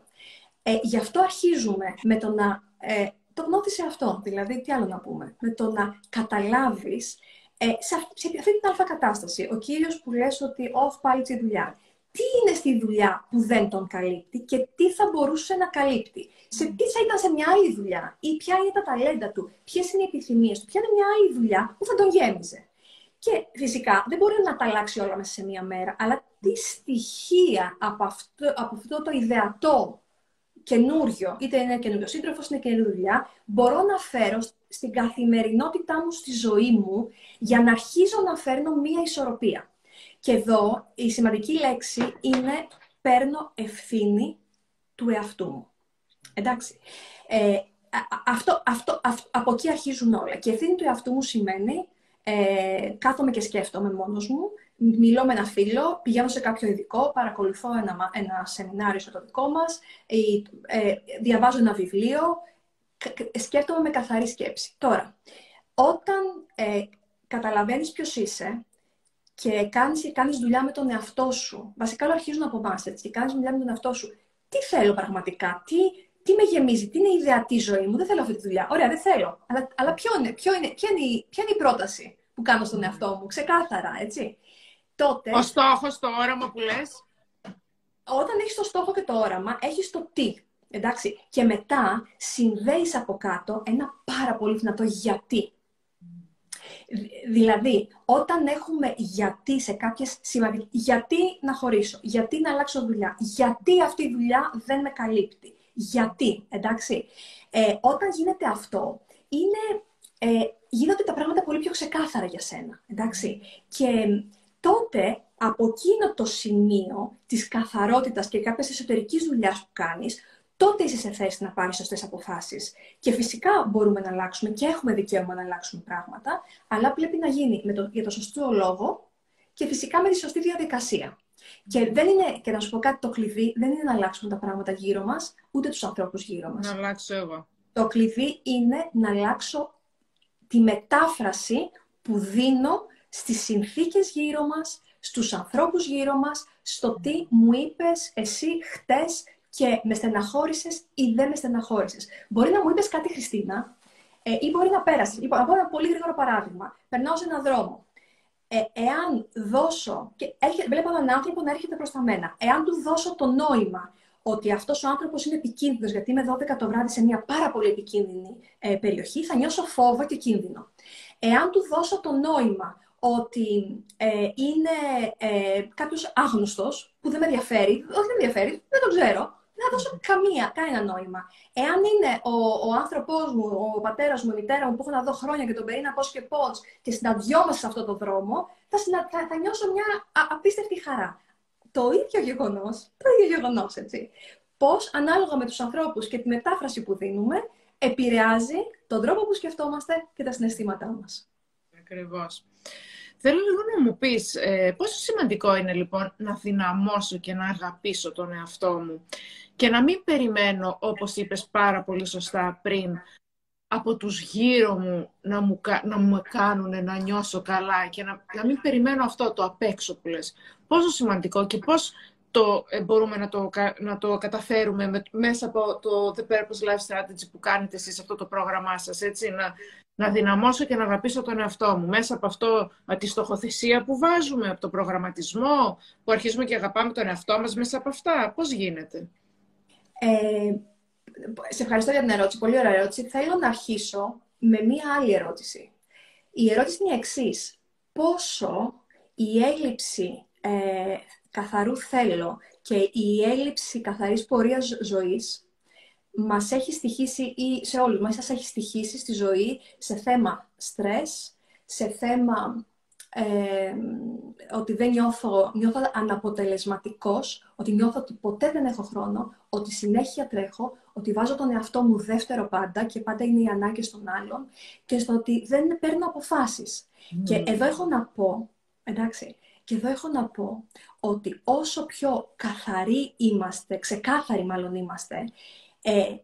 [0.64, 2.64] Ε, γι' αυτό αρχίζουμε με το να.
[2.80, 4.20] Ε, το νότισε αυτό.
[4.24, 5.36] Δηλαδή, τι άλλο να πούμε.
[5.40, 7.18] Με το να καταλάβεις
[7.58, 9.50] ε, σε, αυτή, σε αυτή την αλφα κατάσταση.
[9.52, 11.78] Ο κύριος που λες ότι, όχι πάλι τη δουλειά
[12.16, 16.66] τι είναι στη δουλειά που δεν τον καλύπτει και τι θα μπορούσε να καλύπτει; Σε
[16.66, 20.04] τι θα ήταν σε μια άλλη δουλειά; Ή ποια είναι τα ταλέντα του, ποιες είναι
[20.04, 22.68] οι επιθυμίες του, ποια είναι μια άλλη δουλειά που θα τον γέμιζε;
[23.20, 27.78] Και φυσικά δεν μπορεί να τα αλλάξει όλα μέσα σε μία μέρα, αλλά τι στοιχεία
[27.80, 30.00] από αυτό, από αυτό το ιδεατό
[30.64, 36.12] καινούριο, είτε είναι καινούριο σύντροφος, είτε είναι καινούργια δουλειά, μπορώ να φέρω στην καθημερινότητά μου,
[36.12, 39.70] στη ζωή μου, για να αρχίζω να φέρνω μία ισορροπία;
[40.26, 42.68] Και εδώ η σημαντική λέξη είναι
[43.02, 44.38] παίρνω ευθύνη
[44.96, 45.68] του εαυτού μου.
[46.34, 46.78] Εντάξει.
[47.28, 47.58] Ε,
[48.26, 50.36] αυτό, αυτό, από εκεί αρχίζουν όλα.
[50.36, 51.88] Και ευθύνη του εαυτού μου σημαίνει
[52.24, 57.70] ε, κάθομαι και σκέφτομαι μόνος μου, μιλώ με ένα φίλο, πηγαίνω σε κάποιο ειδικό, παρακολουθώ
[57.78, 62.22] ένα, ένα σεμινάριο στο δικό μας, ή, ε, διαβάζω ένα βιβλίο,
[63.34, 64.76] σκέφτομαι με καθαρή σκέψη.
[64.78, 65.18] Τώρα,
[65.74, 66.82] όταν ε,
[67.28, 68.66] καταλαβαίνεις ποιος είσαι,
[69.36, 71.74] και κάνεις, κάνεις δουλειά με τον εαυτό σου.
[71.78, 73.04] Βασικά, όλα αρχίζουν από εμάς, έτσι.
[73.04, 74.08] Και κάνεις δουλειά με τον εαυτό σου.
[74.50, 75.76] Τι θέλω πραγματικά, τι,
[76.24, 77.98] τι με γεμίζει, τι είναι η ιδεατή ζωή μου.
[77.98, 78.68] Δεν θέλω αυτή τη δουλειά.
[78.72, 79.40] Ωραία, δεν θέλω.
[79.48, 82.66] Αλλά, αλλά ποιο είναι, ποιο είναι, ποια, είναι, η, ποια είναι η πρόταση που κάνω
[82.66, 84.38] στον εαυτό μου, ξεκάθαρα, έτσι.
[84.96, 87.04] Τότε, Ο στόχος, το όραμα που λες.
[88.04, 90.36] Όταν έχεις το στόχο και το όραμα, έχεις το τι.
[90.70, 91.20] Εντάξει.
[91.30, 95.55] Και μετά συνδέεις από κάτω ένα πάρα πολύ δυνατό γιατί.
[97.32, 100.68] Δηλαδή, όταν έχουμε γιατί σε κάποιες σημαντικές...
[100.72, 106.46] Γιατί να χωρίσω, γιατί να αλλάξω δουλειά, γιατί αυτή η δουλειά δεν με καλύπτει, γιατί,
[106.50, 107.06] εντάξει.
[107.50, 109.84] Ε, όταν γίνεται αυτό, είναι,
[110.20, 113.42] ε, γίνονται τα πράγματα πολύ πιο ξεκάθαρα για σένα, εντάξει.
[113.68, 114.08] Και
[114.60, 120.22] τότε, από εκείνο το σημείο της καθαρότητας και κάποιας εσωτερικής δουλειάς που κάνεις,
[120.58, 122.74] τότε είσαι σε θέση να πάρεις σωστές αποφάσεις.
[123.00, 127.62] Και φυσικά μπορούμε να αλλάξουμε και έχουμε δικαίωμα να αλλάξουμε πράγματα, αλλά πρέπει να γίνει
[127.66, 129.12] με το, για το σωστό λόγο
[129.54, 131.18] και φυσικά με τη σωστή διαδικασία.
[131.68, 134.38] Και δεν είναι, και να σου πω κάτι, το κλειδί δεν είναι να αλλάξουμε τα
[134.38, 136.66] πράγματα γύρω μας, ούτε τους ανθρώπους γύρω μας.
[136.66, 137.48] Να αλλάξω εγώ.
[137.74, 139.74] Το κλειδί είναι να αλλάξω
[140.48, 141.70] τη μετάφραση
[142.02, 148.48] που δίνω στις συνθήκες γύρω μας, στους ανθρώπους γύρω μας, στο τι μου είπες εσύ
[148.64, 149.24] χτες
[149.56, 152.08] και με στεναχώρησες ή δεν με στεναχώρησες.
[152.30, 153.78] Μπορεί να μου είπες κάτι, Χριστίνα,
[154.24, 155.20] ε, ή μπορεί να πέρασες.
[155.20, 156.76] Λοιπόν, να πω ένα πολύ γρήγορο παράδειγμα.
[156.90, 157.86] Περνάω σε έναν δρόμο.
[158.48, 160.12] Ε, εάν δώσω.
[160.16, 162.36] και έρχεται, βλέπω έναν άνθρωπο να έρχεται προς τα μένα.
[162.38, 166.68] Εάν του δώσω το νόημα ότι αυτός ο άνθρωπος είναι επικίνδυνος, γιατί είμαι 12 το
[166.68, 170.68] βράδυ σε μια πάρα πολύ επικίνδυνη ε, περιοχή, θα νιώσω φόβο και κίνδυνο.
[171.20, 174.76] Εάν του δώσω το νόημα ότι ε, είναι
[175.18, 179.66] ε, κάποιος άγνωστος που δεν με ενδιαφέρει, όχι δεν με ενδιαφέρει, δεν το ξέρω, δεν
[179.66, 181.22] θα δώσω καμία, κανένα νόημα.
[181.54, 182.36] Εάν είναι ο,
[182.68, 185.54] ο άνθρωπός μου, ο πατέρας μου, η μητέρα μου που έχω να δω χρόνια και
[185.54, 188.78] τον περίνα πώς και πώς και συναντιόμαστε σε αυτόν τον δρόμο, θα,
[189.12, 189.86] θα, θα νιώσω μια
[190.30, 191.22] απίστευτη χαρά.
[191.72, 194.12] Το ίδιο γεγονός, το ίδιο γεγονός, έτσι.
[194.58, 200.08] πώς ανάλογα με τους ανθρώπους και τη μετάφραση που δίνουμε, επηρεάζει τον τρόπο που σκεφτόμαστε
[200.14, 201.30] και τα συναισθήματά μας.
[201.80, 202.46] Ακριβώς.
[203.28, 208.12] Θέλω λίγο να μου πεις, ε, πόσο σημαντικό είναι λοιπόν να δυναμώσω και να αγαπήσω
[208.12, 209.06] τον εαυτό μου
[209.56, 213.00] και να μην περιμένω, όπως είπες πάρα πολύ σωστά πριν,
[213.68, 218.46] από τους γύρω μου να μου, να μου κάνουν να νιώσω καλά και να, να
[218.46, 220.34] μην περιμένω αυτό το απ' έξω που λες.
[220.68, 221.94] Πόσο σημαντικό και πώς
[222.36, 226.86] το, ε, μπορούμε να το, να το καταφέρουμε με, μέσα από το The Purpose Life
[226.88, 229.54] Strategy που κάνετε εσείς αυτό το πρόγραμμά σας, έτσι, να,
[229.96, 231.88] να δυναμώσω και να αγαπήσω τον εαυτό μου.
[231.88, 236.92] Μέσα από αυτό, από τη στοχοθεσία που βάζουμε, από το προγραμματισμό, που αρχίζουμε και αγαπάμε
[236.92, 238.34] τον εαυτό μας μέσα από αυτά.
[238.36, 239.08] Πώς γίνεται;
[240.00, 240.54] Ε,
[241.50, 242.38] σε ευχαριστώ για την ερώτηση.
[242.38, 243.08] Πολύ ωραία ερώτηση.
[243.08, 245.72] Θέλω να αρχίσω με μία άλλη ερώτηση.
[246.32, 247.60] Η ερώτηση είναι η εξής.
[247.92, 248.74] Πόσο
[249.16, 250.98] η έλλειψη ε,
[251.36, 255.48] καθαρού θέλω και η έλλειψη καθαρής πορείας ζωής
[256.12, 261.88] μας έχει στοιχήσει ή σε όλους μας έχει στοιχήσει στη ζωή σε θέμα στρες, σε
[261.88, 262.66] θέμα
[263.10, 263.74] ε,
[264.56, 270.78] ότι δεν νιώθω, νιώθω αναποτελεσματικός, ότι νιώθω ότι ποτέ δεν έχω χρόνο, ότι συνέχεια τρέχω,
[270.94, 274.48] ότι βάζω τον εαυτό μου δεύτερο πάντα και πάντα είναι οι ανάγκες των άλλων
[274.86, 276.86] και στο ότι δεν παίρνω αποφάσεις.
[277.24, 278.50] Και εδώ έχω να πω,
[278.84, 280.64] εντάξει, και εδώ έχω να πω
[281.00, 285.26] ότι όσο πιο καθαροί είμαστε, ξεκάθαροι μάλλον είμαστε,
[285.82, 286.16] ε,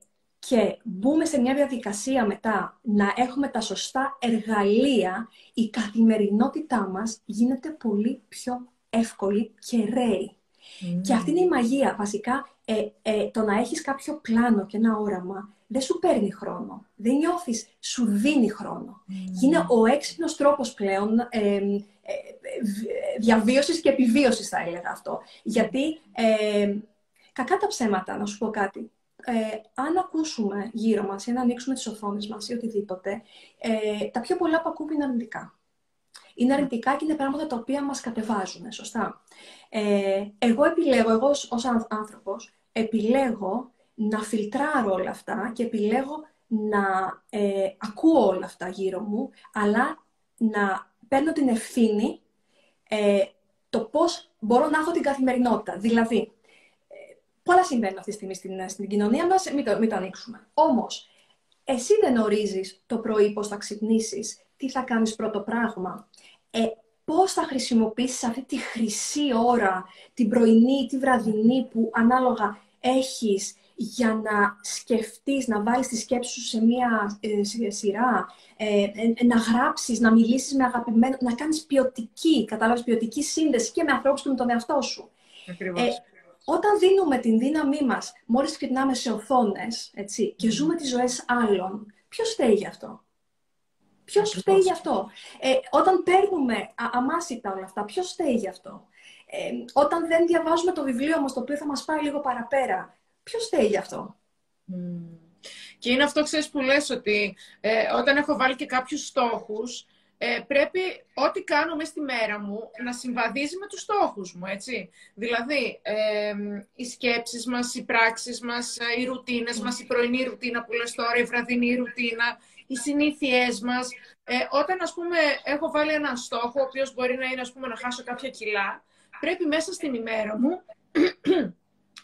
[0.47, 7.69] και μπούμε σε μια διαδικασία μετά να έχουμε τα σωστά εργαλεία, η καθημερινότητά μας γίνεται
[7.69, 10.36] πολύ πιο εύκολη και ρέη.
[11.01, 11.95] Και αυτή είναι η μαγεία.
[11.97, 16.86] Βασικά, ε, ε, το να έχεις κάποιο πλάνο και ένα όραμα δεν σου παίρνει χρόνο.
[16.95, 19.01] Δεν νιώθεις, σου δίνει χρόνο.
[19.10, 19.43] Mm.
[19.43, 21.62] Είναι ο έξυπνος τρόπος πλέον ε, ε,
[23.19, 25.21] διαβίωσης και επιβίωσης, θα έλεγα αυτό.
[25.43, 26.75] Γιατί, ε,
[27.33, 28.91] κακά τα ψέματα, να σου πω κάτι
[29.25, 29.33] ε,
[29.73, 33.21] αν ακούσουμε γύρω μας ή να ανοίξουμε τις οθόνες μας ή οτιδήποτε,
[33.59, 35.55] ε, τα πιο πολλά που ακούμε είναι αρνητικά.
[36.35, 39.21] Είναι αρνητικά και είναι πράγματα τα οποία μας κατεβάζουν, σωστά.
[39.69, 46.83] Ε, εγώ επιλέγω, εγώ ως άνθρωπος, επιλέγω να φιλτράρω όλα αυτά και επιλέγω να
[47.29, 49.97] ε, ακούω όλα αυτά γύρω μου, αλλά
[50.37, 52.19] να παίρνω την ευθύνη
[52.89, 53.24] ε,
[53.69, 55.78] το πώς μπορώ να έχω την καθημερινότητα.
[55.78, 56.32] Δηλαδή,
[57.43, 60.47] Πολλά συμβαίνουν αυτή τη στιγμή στην, στην κοινωνία μας, μην το, μην το ανοίξουμε.
[60.54, 61.10] Όμως,
[61.63, 66.08] εσύ δεν ορίζεις το πρωί πώς θα ξυπνήσεις, τι θα κάνεις πρώτο πράγμα,
[66.52, 66.60] ε,
[67.06, 73.56] πώς θα χρησιμοποιήσεις αυτή τη χρυσή ώρα, την πρωινή ή τη βραδινή που ανάλογα έχεις
[73.82, 79.36] για να σκεφτείς, να βάλεις τη σκέψη σου σε μία ε, σειρά, ε, ε, να
[79.36, 84.30] γράψεις, να μιλήσεις με αγαπημένο, να κάνεις ποιοτική, κατάλαβες, ποιοτική σύνδεση και με ανθρώπους και
[84.30, 85.10] με τον εαυτό σου.
[85.50, 85.82] Ακριβώς.
[85.82, 85.89] Ε,
[86.46, 91.94] όταν δίνουμε την δύναμή μας, μόλις κοιτάμε σε οθόνες, έτσι, και ζούμε τις ζωές άλλων,
[92.08, 93.04] ποιος φταίει γι' αυτό;
[94.06, 98.88] Ποιος φταίει γι' αυτό; Ε, όταν παίρνουμε α, αμάσιτα όλα αυτά, ποιος φταίει γι' αυτό;
[99.26, 103.45] Ε, όταν δεν διαβάζουμε το βιβλίο μας, το οποίο θα μας πάει λίγο παραπέρα, ποιος
[103.45, 104.19] φταίει γι' αυτό;
[105.79, 109.86] Και είναι αυτό, ξέρεις, που λες ότι ε, όταν έχω βάλει και κάποιους στόχους,
[110.23, 110.79] ε, πρέπει
[111.13, 114.89] ό,τι κάνω μέσα στη μέρα μου να συμβαδίζει με τους στόχους μου, έτσι.
[115.13, 116.34] Δηλαδή, ε,
[116.75, 120.91] οι σκέψεις μας, οι πράξεις μας, ε, οι ρουτίνες μας, η πρωινή ρουτίνα που λες
[120.93, 123.89] τώρα, η βραδινή ρουτίνα, οι συνήθειές μας.
[124.23, 127.67] Ε, όταν, ας πούμε, έχω βάλει έναν στόχο, ο οποίος μπορεί να είναι, ας πούμε,
[127.67, 128.84] να χάσω κάποια κιλά,
[129.19, 130.62] πρέπει μέσα στην ημέρα μου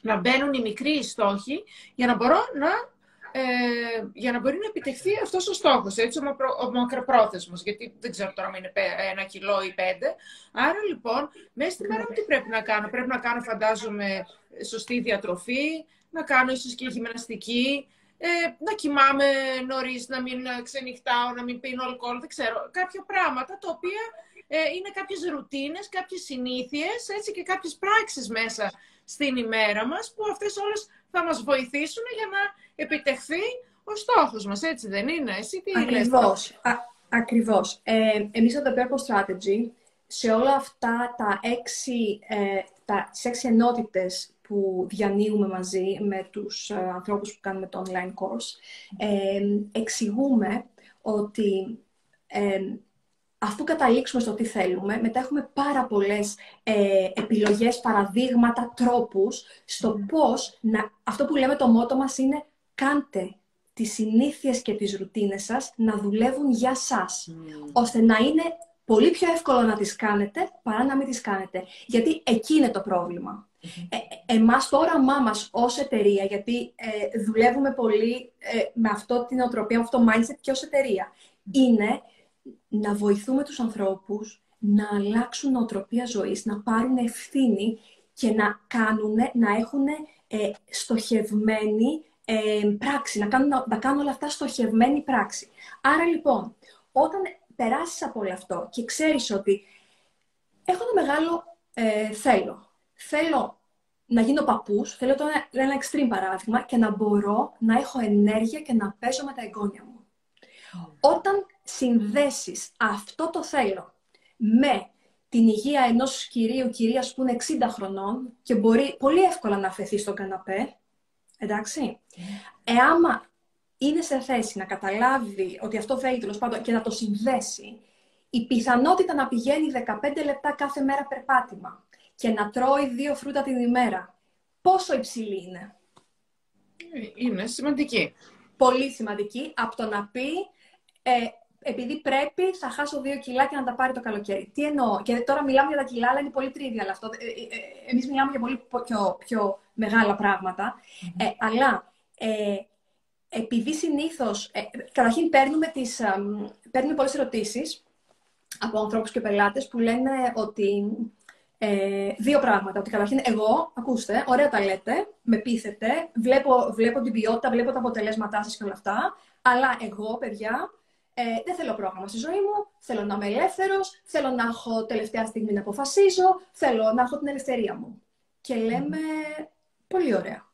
[0.08, 1.64] να μπαίνουν οι μικροί στόχοι
[1.96, 2.70] για να μπορώ να
[3.32, 8.12] ε, για να μπορεί να επιτευχθεί αυτός ο στόχος, έτσι, ο, ο μακροπρόθεσμος, γιατί δεν
[8.12, 8.72] ξέρω τώρα αν είναι
[9.12, 10.16] ένα κιλό ή πέντε.
[10.52, 12.88] Άρα, λοιπόν, μέσα στη μέρα μου τι πρέπει να κάνω.
[12.90, 14.26] Πρέπει να κάνω, φαντάζομαι,
[14.70, 18.28] σωστή διατροφή, να κάνω ίσως και γυμναστική, ε,
[18.60, 19.26] να κοιμάμαι
[19.68, 22.70] νωρίς, να μην ξενυχτάω, να μην πίνω αλκοόλ, δεν ξέρω.
[22.72, 28.72] Κάποια πράγματα τα οποία ε, είναι κάποιες ρουτίνες, κάποιες συνήθειες, έτσι και κάποιες πράξεις μέσα
[29.06, 32.40] στην ημέρα μας, που αυτές όλες θα μας βοηθήσουν για να
[32.76, 33.44] επιτευχθεί
[33.84, 35.36] ο στόχος μας, έτσι δεν είναι.
[35.38, 36.60] Εσύ τι Ακριβώς.
[36.62, 36.72] Α,
[37.10, 37.80] ακριβώς.
[37.84, 39.72] Ε, εμείς από το Purple Strategy,
[40.08, 42.38] σε όλα αυτά τα έξι, ε,
[42.86, 48.14] τα, τις έξι ενότητες που διανύουμε μαζί με τους ε, ανθρώπους που κάνουμε το online
[48.14, 48.56] course,
[48.98, 50.66] ε, εξηγούμε
[51.02, 51.80] ότι
[52.28, 52.60] ε,
[53.38, 60.58] αφού καταλήξουμε στο τι θέλουμε, μετά έχουμε πάρα πολλές ε, επιλογές, παραδείγματα, τρόπους στο πώς,
[60.62, 62.46] να, αυτό που λέμε το μότο μας είναι
[62.76, 63.36] κάντε
[63.74, 67.30] τις συνήθειες και τις ρουτίνες σας να δουλεύουν για σας,
[67.72, 68.44] ώστε να είναι
[68.86, 71.64] πολύ πιο εύκολο να τις κάνετε παρά να μην τις κάνετε.
[71.86, 73.50] Γιατί εκεί είναι το πρόβλημα.
[73.90, 79.40] Ε, εμάς το όραμά μας ως εταιρεία, γιατί ε, δουλεύουμε πολύ ε, με αυτό την
[79.40, 81.12] οτροπία, με αυτό το mindset και ως εταιρεία,
[81.52, 82.02] είναι
[82.68, 87.80] να βοηθούμε τους ανθρώπους να αλλάξουν οτροπία ζωής, να πάρουν ευθύνη
[88.14, 89.88] και να κάνουν, να έχουν
[90.28, 95.50] ε, στοχευμένη ε, πράξη, να κάνουν, να κάνουν όλα αυτά στοχευμένη πράξη.
[95.82, 96.56] Άρα λοιπόν,
[96.92, 97.22] όταν
[97.56, 99.62] περάσεις από όλο αυτό και ξέρεις ότι
[100.66, 102.70] έχω ένα μεγάλο ε, θέλω.
[102.94, 103.60] Θέλω
[104.06, 108.62] να γίνω παππούς, θέλω το ένα, ένα extreme παράδειγμα και να μπορώ να έχω ενέργεια
[108.62, 110.06] και να παίζω με τα εγγόνια μου.
[111.00, 113.94] Όταν συνδέσεις αυτό το θέλω
[114.38, 114.90] με
[115.30, 119.98] την υγεία ενός κυρίου, κυρίας που είναι 60 χρονών και μπορεί πολύ εύκολα να αφαιθεί
[119.98, 120.76] στον καναπέ,
[121.38, 122.00] εντάξει,
[122.64, 123.26] εάμα
[123.78, 127.82] είναι σε θέση να καταλάβει ότι αυτό θέλει τέλος πάντων και να το συνδέσει,
[128.30, 133.60] η πιθανότητα να πηγαίνει 15 λεπτά κάθε μέρα περπάτημα και να τρώει δύο φρούτα την
[133.60, 134.20] ημέρα,
[134.62, 135.76] πόσο υψηλή είναι;
[137.16, 138.14] Είναι σημαντική.
[138.58, 140.30] Πολύ σημαντική από το να πει
[141.02, 141.12] ε,
[141.68, 144.52] επειδή πρέπει, θα χάσω δύο κιλά και να τα πάρει το καλοκαίρι.
[144.54, 147.10] Τι εννοώ; Και τώρα μιλάμε για τα κιλά, αλλά είναι πολύ τρίβια αυτό.
[147.18, 150.18] Ε, ε, ε, εμείς μιλάμε για πολύ πιο, πιο μεγάλα
[151.18, 152.56] Ε, αλλά ε,
[153.30, 154.50] επειδή συνήθως.
[154.54, 156.02] Ε, καταρχήν, παίρνουμε, τις,
[156.72, 157.84] παίρνουμε πολλές ερωτήσεις
[158.60, 160.98] από ανθρώπους και πελάτες που λένε ότι.
[161.60, 162.80] Ε, δύο πράγματα.
[162.80, 167.80] Ότι καταρχήν, εγώ, ακούστε, ωραία τα λέτε, με πείθετε, βλέπω, βλέπω την ποιότητα, βλέπω τα
[167.80, 169.16] αποτελέσματά σας και όλα αυτά.
[169.42, 170.70] Αλλά εγώ, παιδιά,
[171.20, 172.68] ε, δεν θέλω πρόγραμμα στη ζωή μου.
[172.80, 174.02] Θέλω να είμαι ελεύθερος.
[174.04, 176.42] Θέλω να έχω τελευταία στιγμή να αποφασίζω.
[176.52, 178.02] Θέλω να έχω την ελευθερία μου.
[178.42, 178.98] Και λέμε,
[179.88, 180.46] πολύ ωραία.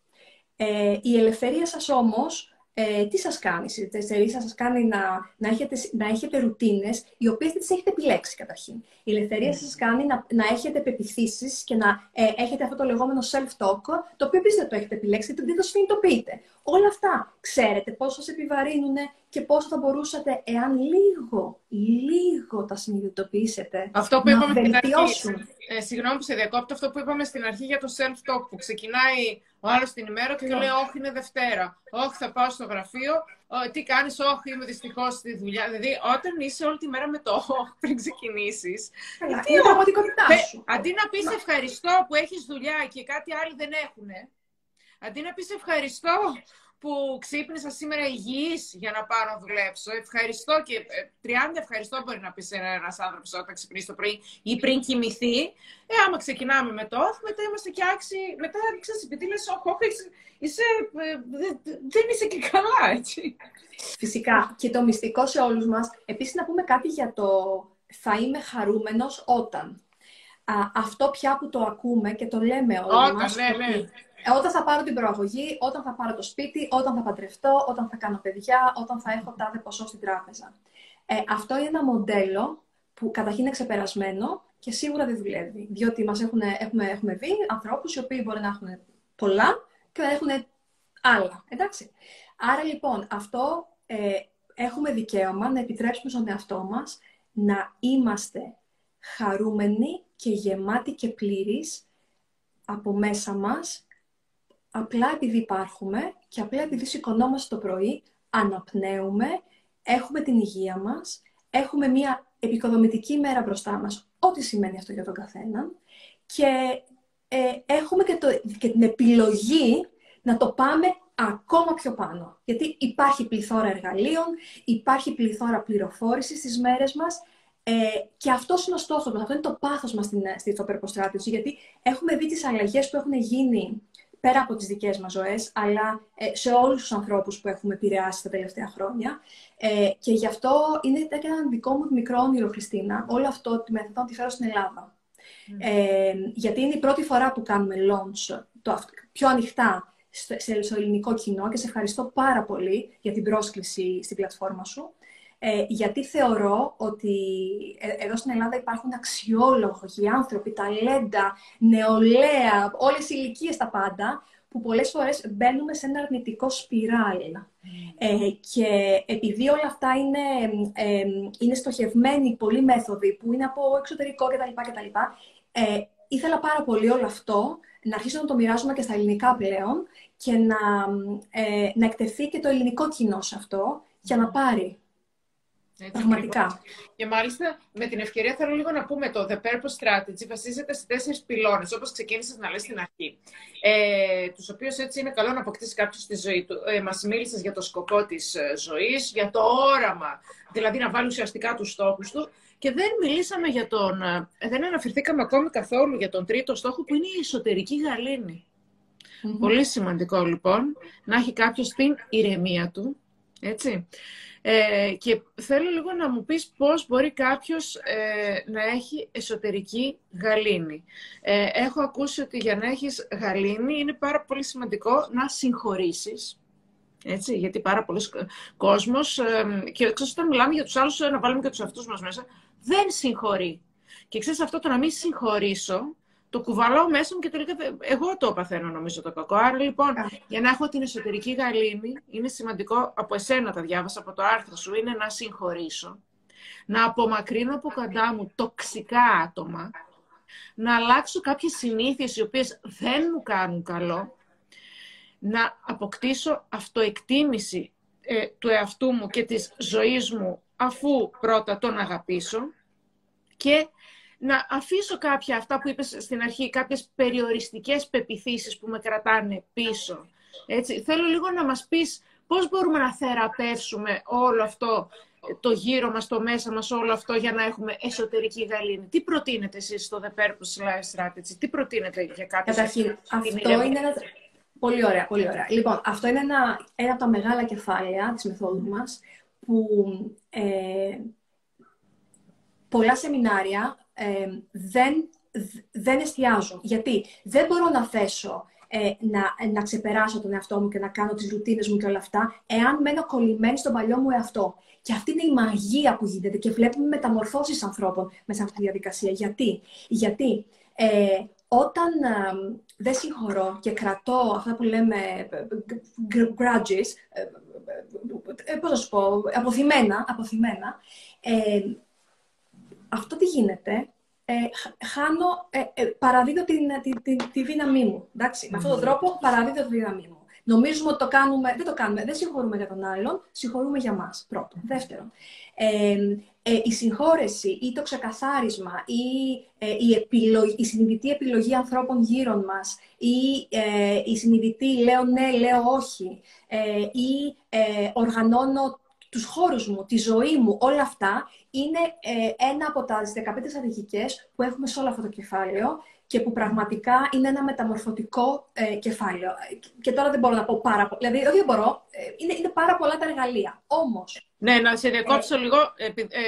[0.56, 5.00] Ε, η ελευθερία σας όμως ε, τι σας κάνει, η ελευθερία σας κάνει να,
[5.38, 8.84] να, έχετε, να έχετε ρουτίνες, οι οποίες δεν τις έχετε επιλέξει καταρχήν.
[9.04, 9.56] Η ελευθερία mm.
[9.56, 13.82] σας κάνει να, να έχετε πεπιθήσεις και να ε, έχετε αυτό το λεγόμενο self-talk,
[14.16, 16.40] το οποίο επίσης δεν το έχετε επιλέξει, δεν το συνειδητοποιείτε.
[16.64, 18.96] Όλα αυτά ξέρετε πώς σας επιβαρύνουν
[19.30, 25.48] και πώς θα μπορούσατε, εάν λίγο, λίγο τα συνειδητοποιήσετε, αυτό που να βελτιώσουν.
[25.68, 29.42] Ε, συγγνώμη που σε διακόπτω, αυτό που είπαμε στην αρχή για το self-talk, που ξεκινάει
[29.60, 31.82] ο άλλος την ημέρα και λέει: Όχι, είναι Δευτέρα.
[31.92, 33.14] Όχι, θα πάω στο γραφείο.
[33.72, 35.66] τι κάνεις, Όχι, είμαι δυστυχώς στη δουλειά.
[35.66, 38.90] Δηλαδή, όταν είσαι όλη τη μέρα με το Όχι πριν ξεκινήσεις.
[39.46, 40.64] Τι είναι πραγματικότητά σου.
[40.68, 44.08] Αντί να πεις ευχαριστώ που έχεις δουλειά και κάτι άλλοι δεν έχουν.
[45.00, 46.18] Αντί να πεις ευχαριστώ
[46.84, 49.92] που ξύπνησα σήμερα υγιής για να πάω να δουλέψω.
[50.04, 50.76] Ευχαριστώ και
[51.24, 55.38] 30 ε, ευχαριστώ μπορεί να πεις ένας άνθρωπος όταν ξυπνήσει το πρωί ή πριν κοιμηθεί.
[55.92, 58.36] Ε, άμα ξεκινάμε με το off, μετά είμαστε και άξιοι.
[58.40, 59.88] Μετά ξέρεις, επειδή λες, όχι,
[60.40, 60.68] είσαι,
[61.06, 61.18] ε,
[61.94, 63.36] δεν είσαι και καλά, έτσι.
[64.02, 64.56] Φυσικά.
[64.58, 67.28] Και το μυστικό σε όλους μας, επίσης να πούμε κάτι για το
[68.02, 69.82] θα είμαι χαρούμενος όταν.
[70.46, 73.74] Α, αυτό πια που το ακούμε και το λέμε όλοι μας, ναι, ναι.
[73.76, 73.90] Ε,
[74.38, 77.98] όταν θα πάρω την προαγωγή, όταν θα πάρω το σπίτι, όταν θα παντρευτώ, όταν θα
[77.98, 80.54] κάνω παιδιά, όταν θα έχω τάδε ποσό στην τράπεζα.
[81.06, 85.68] Ε, αυτό είναι ένα μοντέλο που καταρχήν είναι ξεπερασμένο και σίγουρα δεν δουλεύει.
[85.72, 88.68] Διότι μας έχουν, έχουμε, έχουμε δει ανθρώπους οι οποίοι μπορεί να έχουν
[89.16, 89.56] πολλά
[89.92, 90.46] και να έχουν
[91.02, 91.44] άλλα.
[91.50, 91.92] Εντάξει.
[92.38, 94.12] Άρα λοιπόν αυτό ε,
[94.54, 97.00] έχουμε δικαίωμα να επιτρέψουμε στον εαυτό μας
[97.32, 98.56] να είμαστε
[99.00, 101.84] χαρούμενοι και γεμάτοι και πλήρεις
[102.66, 103.86] από μέσα μας
[104.76, 109.28] απλά επειδή υπάρχουμε και απλά επειδή σηκωνόμαστε το πρωί, αναπνέουμε,
[109.84, 115.14] έχουμε την υγεία μας, έχουμε μια επικοδομητική μέρα μπροστά μας, ό,τι σημαίνει αυτό για τον
[115.14, 115.72] καθένα,
[116.26, 116.82] και
[117.28, 119.88] ε, έχουμε και, το, και την επιλογή
[120.22, 122.38] να το πάμε ακόμα πιο πάνω.
[122.44, 124.26] Γιατί υπάρχει πληθώρα εργαλείων,
[124.66, 127.22] υπάρχει πληθώρα πληροφόρησης στις μέρες μας
[127.64, 127.74] ε,
[128.18, 129.22] και αυτός είναι ο στόχος μας.
[129.22, 130.56] Αυτό είναι το πάθος μας στην, στην
[131.26, 133.82] Γιατί έχουμε δει τις αλλαγές που έχουν γίνει
[134.28, 138.24] πέρα από τις δικές μας ζωές, αλλά ε, σε όλους τους ανθρώπους που έχουμε επηρεάσει
[138.24, 139.20] τα τελευταία χρόνια.
[139.58, 144.06] Ε, και γι' αυτό είναι και ένα δικό μου μικρό όνειρο, Χριστίνα, όλο αυτό να
[144.06, 144.96] τη φέρω στην Ελλάδα.
[145.48, 145.56] Mm.
[145.60, 148.80] Ε, γιατί είναι η πρώτη φορά που κάνουμε launch το,
[149.12, 149.94] πιο ανοιχτά
[150.62, 154.94] στο ελληνικό κοινό και σε ευχαριστώ πάρα πολύ για την πρόσκληση στην πλατφόρμα σου.
[155.46, 157.18] Ε, γιατί θεωρώ ότι
[157.80, 164.62] ε, εδώ στην Ελλάδα υπάρχουν αξιόλογοι άνθρωποι, ταλέντα, νεολαία, όλες οι ηλικίες τα πάντα, που
[164.62, 167.20] πολλές φορές μπαίνουμε σε ένα αρνητικό σπιράλ.
[167.98, 168.68] Ε, και
[169.06, 170.20] επειδή όλα αυτά είναι,
[170.74, 171.04] ε,
[171.40, 174.72] είναι στοχευμένοι πολλοί μέθοδοι που είναι από εξωτερικό κτλ.
[174.72, 175.00] κτλ
[175.52, 179.88] ε, ήθελα πάρα πολύ όλο αυτό να αρχίσω να το μοιράζουμε και στα ελληνικά πλέον
[180.18, 180.58] και να,
[181.30, 184.78] ε, να εκτεθεί και το ελληνικό κοινό σε αυτό για να πάρει
[185.78, 186.62] Έτσι, Πραγματικά.
[186.96, 190.86] Και μάλιστα με την ευκαιρία θέλω λίγο να πούμε το The Purpose Strategy βασίζεται σε
[190.86, 193.18] τέσσερις πυλώνες, όπως ξεκίνησες να λες στην αρχή.
[193.62, 196.56] Ε, τους οποίους έτσι είναι καλό να αποκτήσει κάποιος στη ζωή του.
[196.66, 199.40] Ε, Μας μίλησες για το σκοπό της ε, ζωής, για το
[199.76, 200.22] όραμα,
[200.52, 202.30] δηλαδή να βάλει ουσιαστικά τους στόχους του.
[202.58, 204.02] Και δεν μιλήσαμε για τον.
[204.02, 208.46] Ε, δεν αναφερθήκαμε ακόμη καθόλου για τον τρίτο στόχο που είναι η εσωτερική γαλήνη.
[209.40, 212.98] Πολύ σημαντικό λοιπόν να έχει κάποιος την ηρεμία του,
[213.40, 213.88] έτσι.
[214.46, 220.84] Ε, και θέλω λίγο να μου πεις πώς μπορεί κάποιος ε, να έχει εσωτερική γαλήνη.
[221.22, 226.42] Ε, έχω ακούσει ότι για να έχεις γαλήνη είναι πάρα πολύ σημαντικό να συγχωρήσεις.
[227.06, 228.02] Έτσι, γιατί πάρα πολλοί
[228.58, 232.02] κόσμος, ε, και ξέρεις όταν μιλάμε για τους άλλους, να βάλουμε και τους αυτούς μας
[232.02, 232.26] μέσα,
[232.62, 233.62] δεν συγχωρεί.
[234.08, 235.96] Και ξέρεις αυτό το να μην συγχωρήσω,
[236.34, 239.36] το κουβαλάω μέσα μου και τελικά εγώ το παθαίνω νομίζω το κακό.
[239.36, 239.94] Άρα λοιπόν,
[240.28, 244.56] για να έχω την εσωτερική γαλήνη, είναι σημαντικό, από εσένα τα διάβασα, από το άρθρο
[244.56, 246.00] σου, είναι να συγχωρήσω,
[246.66, 249.72] να απομακρύνω από κοντά μου τοξικά άτομα,
[250.56, 254.16] να αλλάξω κάποιες συνήθειες οι οποίες δεν μου κάνουν καλό,
[255.20, 257.72] να αποκτήσω αυτοεκτίμηση
[258.02, 262.40] ε, του εαυτού μου και της ζωής μου, αφού πρώτα τον αγαπήσω
[263.38, 263.68] και
[264.24, 270.08] να αφήσω κάποια αυτά που είπες στην αρχή, κάποιες περιοριστικές πεπιθήσεις που με κρατάνε πίσω.
[270.46, 270.82] Έτσι.
[270.82, 274.90] Θέλω λίγο να μας πεις πώς μπορούμε να θεραπεύσουμε όλο αυτό,
[275.40, 278.88] το γύρο μας, το μέσα μας, όλο αυτό για να έχουμε εσωτερική γαλήνη.
[278.88, 282.56] Τι προτείνετε εσείς στο The Purpose Life Strategy, τι προτείνετε για κάποιες...
[282.56, 283.94] Καταρχήν, αυτό είναι ένα...
[284.60, 285.46] Πολύ ωραία, πολύ ωραία.
[285.50, 289.00] Λοιπόν, αυτό είναι ένα, ένα από τα μεγάλα κεφάλαια της μεθόδου μας,
[289.40, 289.68] που
[290.30, 290.98] ε,
[292.70, 295.10] πολλά σεμινάρια ε, δεν,
[295.72, 296.60] δεν εστιάζω.
[296.64, 301.14] Γιατί δεν μπορώ να θέσω ε, να, να ξεπεράσω τον εαυτό μου και να κάνω
[301.14, 304.56] τις ρουτίνες μου και όλα αυτά, εάν μένω κολλημένη στον παλιό μου εαυτό.
[304.82, 308.62] Και αυτή είναι η μαγεία που γίνεται και βλέπουμε μεταμορφώσεις ανθρώπων μέσα σε αυτή τη
[308.62, 309.12] διαδικασία.
[309.12, 315.30] Γιατί, Γιατί ε, όταν ε, δεν συγχωρώ και κρατώ αυτά που λέμε
[316.16, 316.88] grudges,
[318.46, 320.80] ε, πώς να σου πω, αποθυμένα, αποθυμένα
[322.94, 323.88] αυτό τι γίνεται,
[324.26, 324.34] ε,
[324.86, 326.60] χάνω, ε, ε, παραδίδω την,
[327.02, 328.08] τη, τη, δύναμή μου.
[328.16, 330.18] Εντάξει, Με αυτόν τον τρόπο παραδίδω τη δύναμή μου.
[330.44, 334.26] Νομίζουμε ότι το κάνουμε, δεν το κάνουμε, δεν συγχωρούμε για τον άλλον, συγχωρούμε για μας,
[334.30, 334.62] πρώτον.
[334.66, 335.12] Δεύτερον,
[335.56, 335.98] ε,
[336.42, 339.04] ε, η συγχώρεση ή το ξεκαθάρισμα ή
[339.58, 345.32] ε, η, επιλογή, η συνειδητή επιλογή ανθρώπων γύρω μας ή ε, η συνειδητή λέω ναι,
[345.32, 346.22] λέω όχι
[346.92, 347.36] ή
[347.94, 348.80] οργανώνω
[349.10, 353.06] τους χώρους μου, τη ζωή μου, όλα αυτά είναι ε, ένα από τα 15
[353.50, 358.76] στρατηγικές που έχουμε σε όλο αυτό το κεφάλαιο και που πραγματικά είναι ένα μεταμορφωτικό ε,
[358.76, 359.32] κεφάλαιο.
[359.82, 361.12] Και τώρα δεν μπορώ να πω πάρα πολλά.
[361.12, 363.64] Δηλαδή, όχι δεν μπορώ, ε, είναι, είναι πάρα πολλά τα εργαλεία.
[363.68, 364.28] Όμως.
[364.38, 365.58] Ναι, να σε διακόψω λίγο,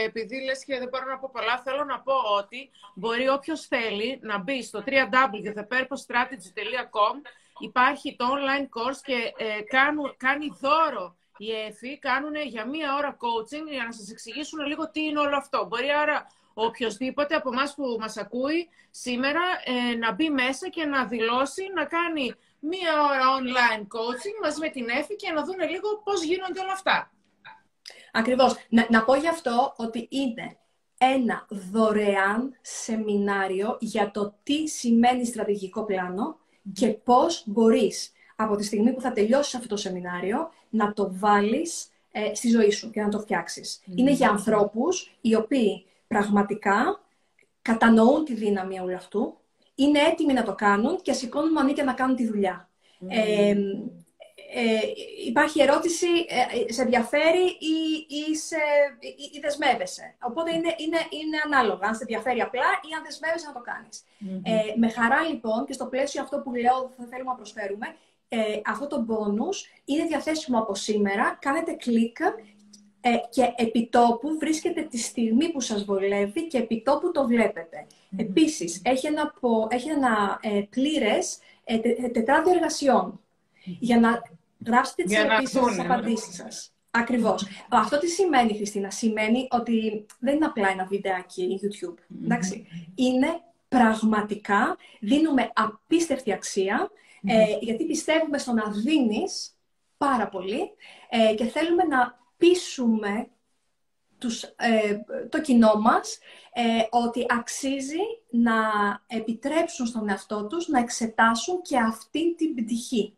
[0.06, 4.20] επειδή λες και δεν μπορώ να πω πολλά, θέλω να πω ότι μπορεί όποιος θέλει
[4.22, 7.22] να μπει στο www.thepurposestrategy.com
[7.60, 9.34] υπάρχει το online course και
[10.18, 15.02] κάνει δώρο οι ΕΦΗ κάνουν για μία ώρα coaching για να σας εξηγήσουν λίγο τι
[15.04, 15.66] είναι όλο αυτό.
[15.70, 21.06] Μπορεί άρα οποιοδήποτε από εμάς που μας ακούει σήμερα ε, να μπει μέσα και να
[21.06, 26.02] δηλώσει, να κάνει μία ώρα online coaching μαζί με την ΕΦΗ και να δουν λίγο
[26.04, 27.12] πώς γίνονται όλα αυτά.
[28.12, 28.56] Ακριβώς.
[28.70, 30.58] Να, να πω γι' αυτό ότι είναι
[30.98, 36.38] ένα δωρεάν σεμινάριο για το τι σημαίνει στρατηγικό πλάνο
[36.74, 41.88] και πώς μπορείς από τη στιγμή που θα τελειώσεις αυτό το σεμινάριο να το βάλεις
[42.12, 43.82] ε, στη ζωή σου και να το φτιάξεις.
[43.96, 47.02] Είναι για ανθρώπους οι οποίοι πραγματικά
[47.62, 49.38] κατανοούν τη δύναμη όλου αυτού,
[49.76, 52.70] είναι έτοιμοι να το κάνουν και σηκώνουν μανίκια να κάνουν τη δουλειά.
[53.08, 53.56] Ε,
[54.58, 54.80] ε,
[55.28, 56.08] υπάρχει ερώτηση,
[56.68, 58.56] ε, σε ενδιαφέρει ή, ή, σε,
[59.36, 60.16] ή, δεσμεύεσαι.
[60.20, 64.04] Οπότε είναι, είναι, είναι ανάλογα, αν σε ενδιαφέρει απλά ή αν δεσμεύεσαι να το κανεις
[64.44, 67.96] Ε, με χαρά λοιπόν και στο πλαίσιο αυτό που λέω θα θέλουμε να προσφέρουμε,
[68.28, 71.38] ε, αυτό το bonus είναι διαθέσιμο από σήμερα.
[71.42, 72.18] Κάνετε κλικ
[73.08, 77.88] ε, και επιτόπου βρίσκεται τη στιγμή που σας βολεύει και επιτόπου το βλέπετε.
[77.88, 78.20] Mm.
[78.20, 79.34] Επίσης, έχει ένα,
[79.70, 81.78] έχει ένα ε, πλήρες ε,
[82.10, 83.20] τετράδιο εργασιών
[83.80, 84.22] για να
[84.66, 86.74] γράψετε τις ερωτήσεις τις απαντήσεις σας.
[86.92, 87.48] Ακριβώς.
[87.70, 91.98] Αυτό τι σημαίνει, Χριστίνα; Σημαίνει ότι δεν είναι απλά ένα βιντεάκι YouTube.
[92.24, 92.68] Εντάξει.
[92.96, 96.92] Είναι πραγματικά, δίνουμε απίστευτη αξία
[97.26, 99.58] ε, γιατί πιστεύουμε στο να δίνεις
[99.98, 100.72] πάρα πολύ
[101.10, 103.28] ε, και θέλουμε να πείσουμε
[104.18, 105.00] τους, ε,
[105.30, 106.20] το κοινό μας
[106.90, 108.56] ότι αξίζει να
[109.08, 113.18] επιτρέψουν στον εαυτό τους να εξετάσουν και αυτή την πτυχη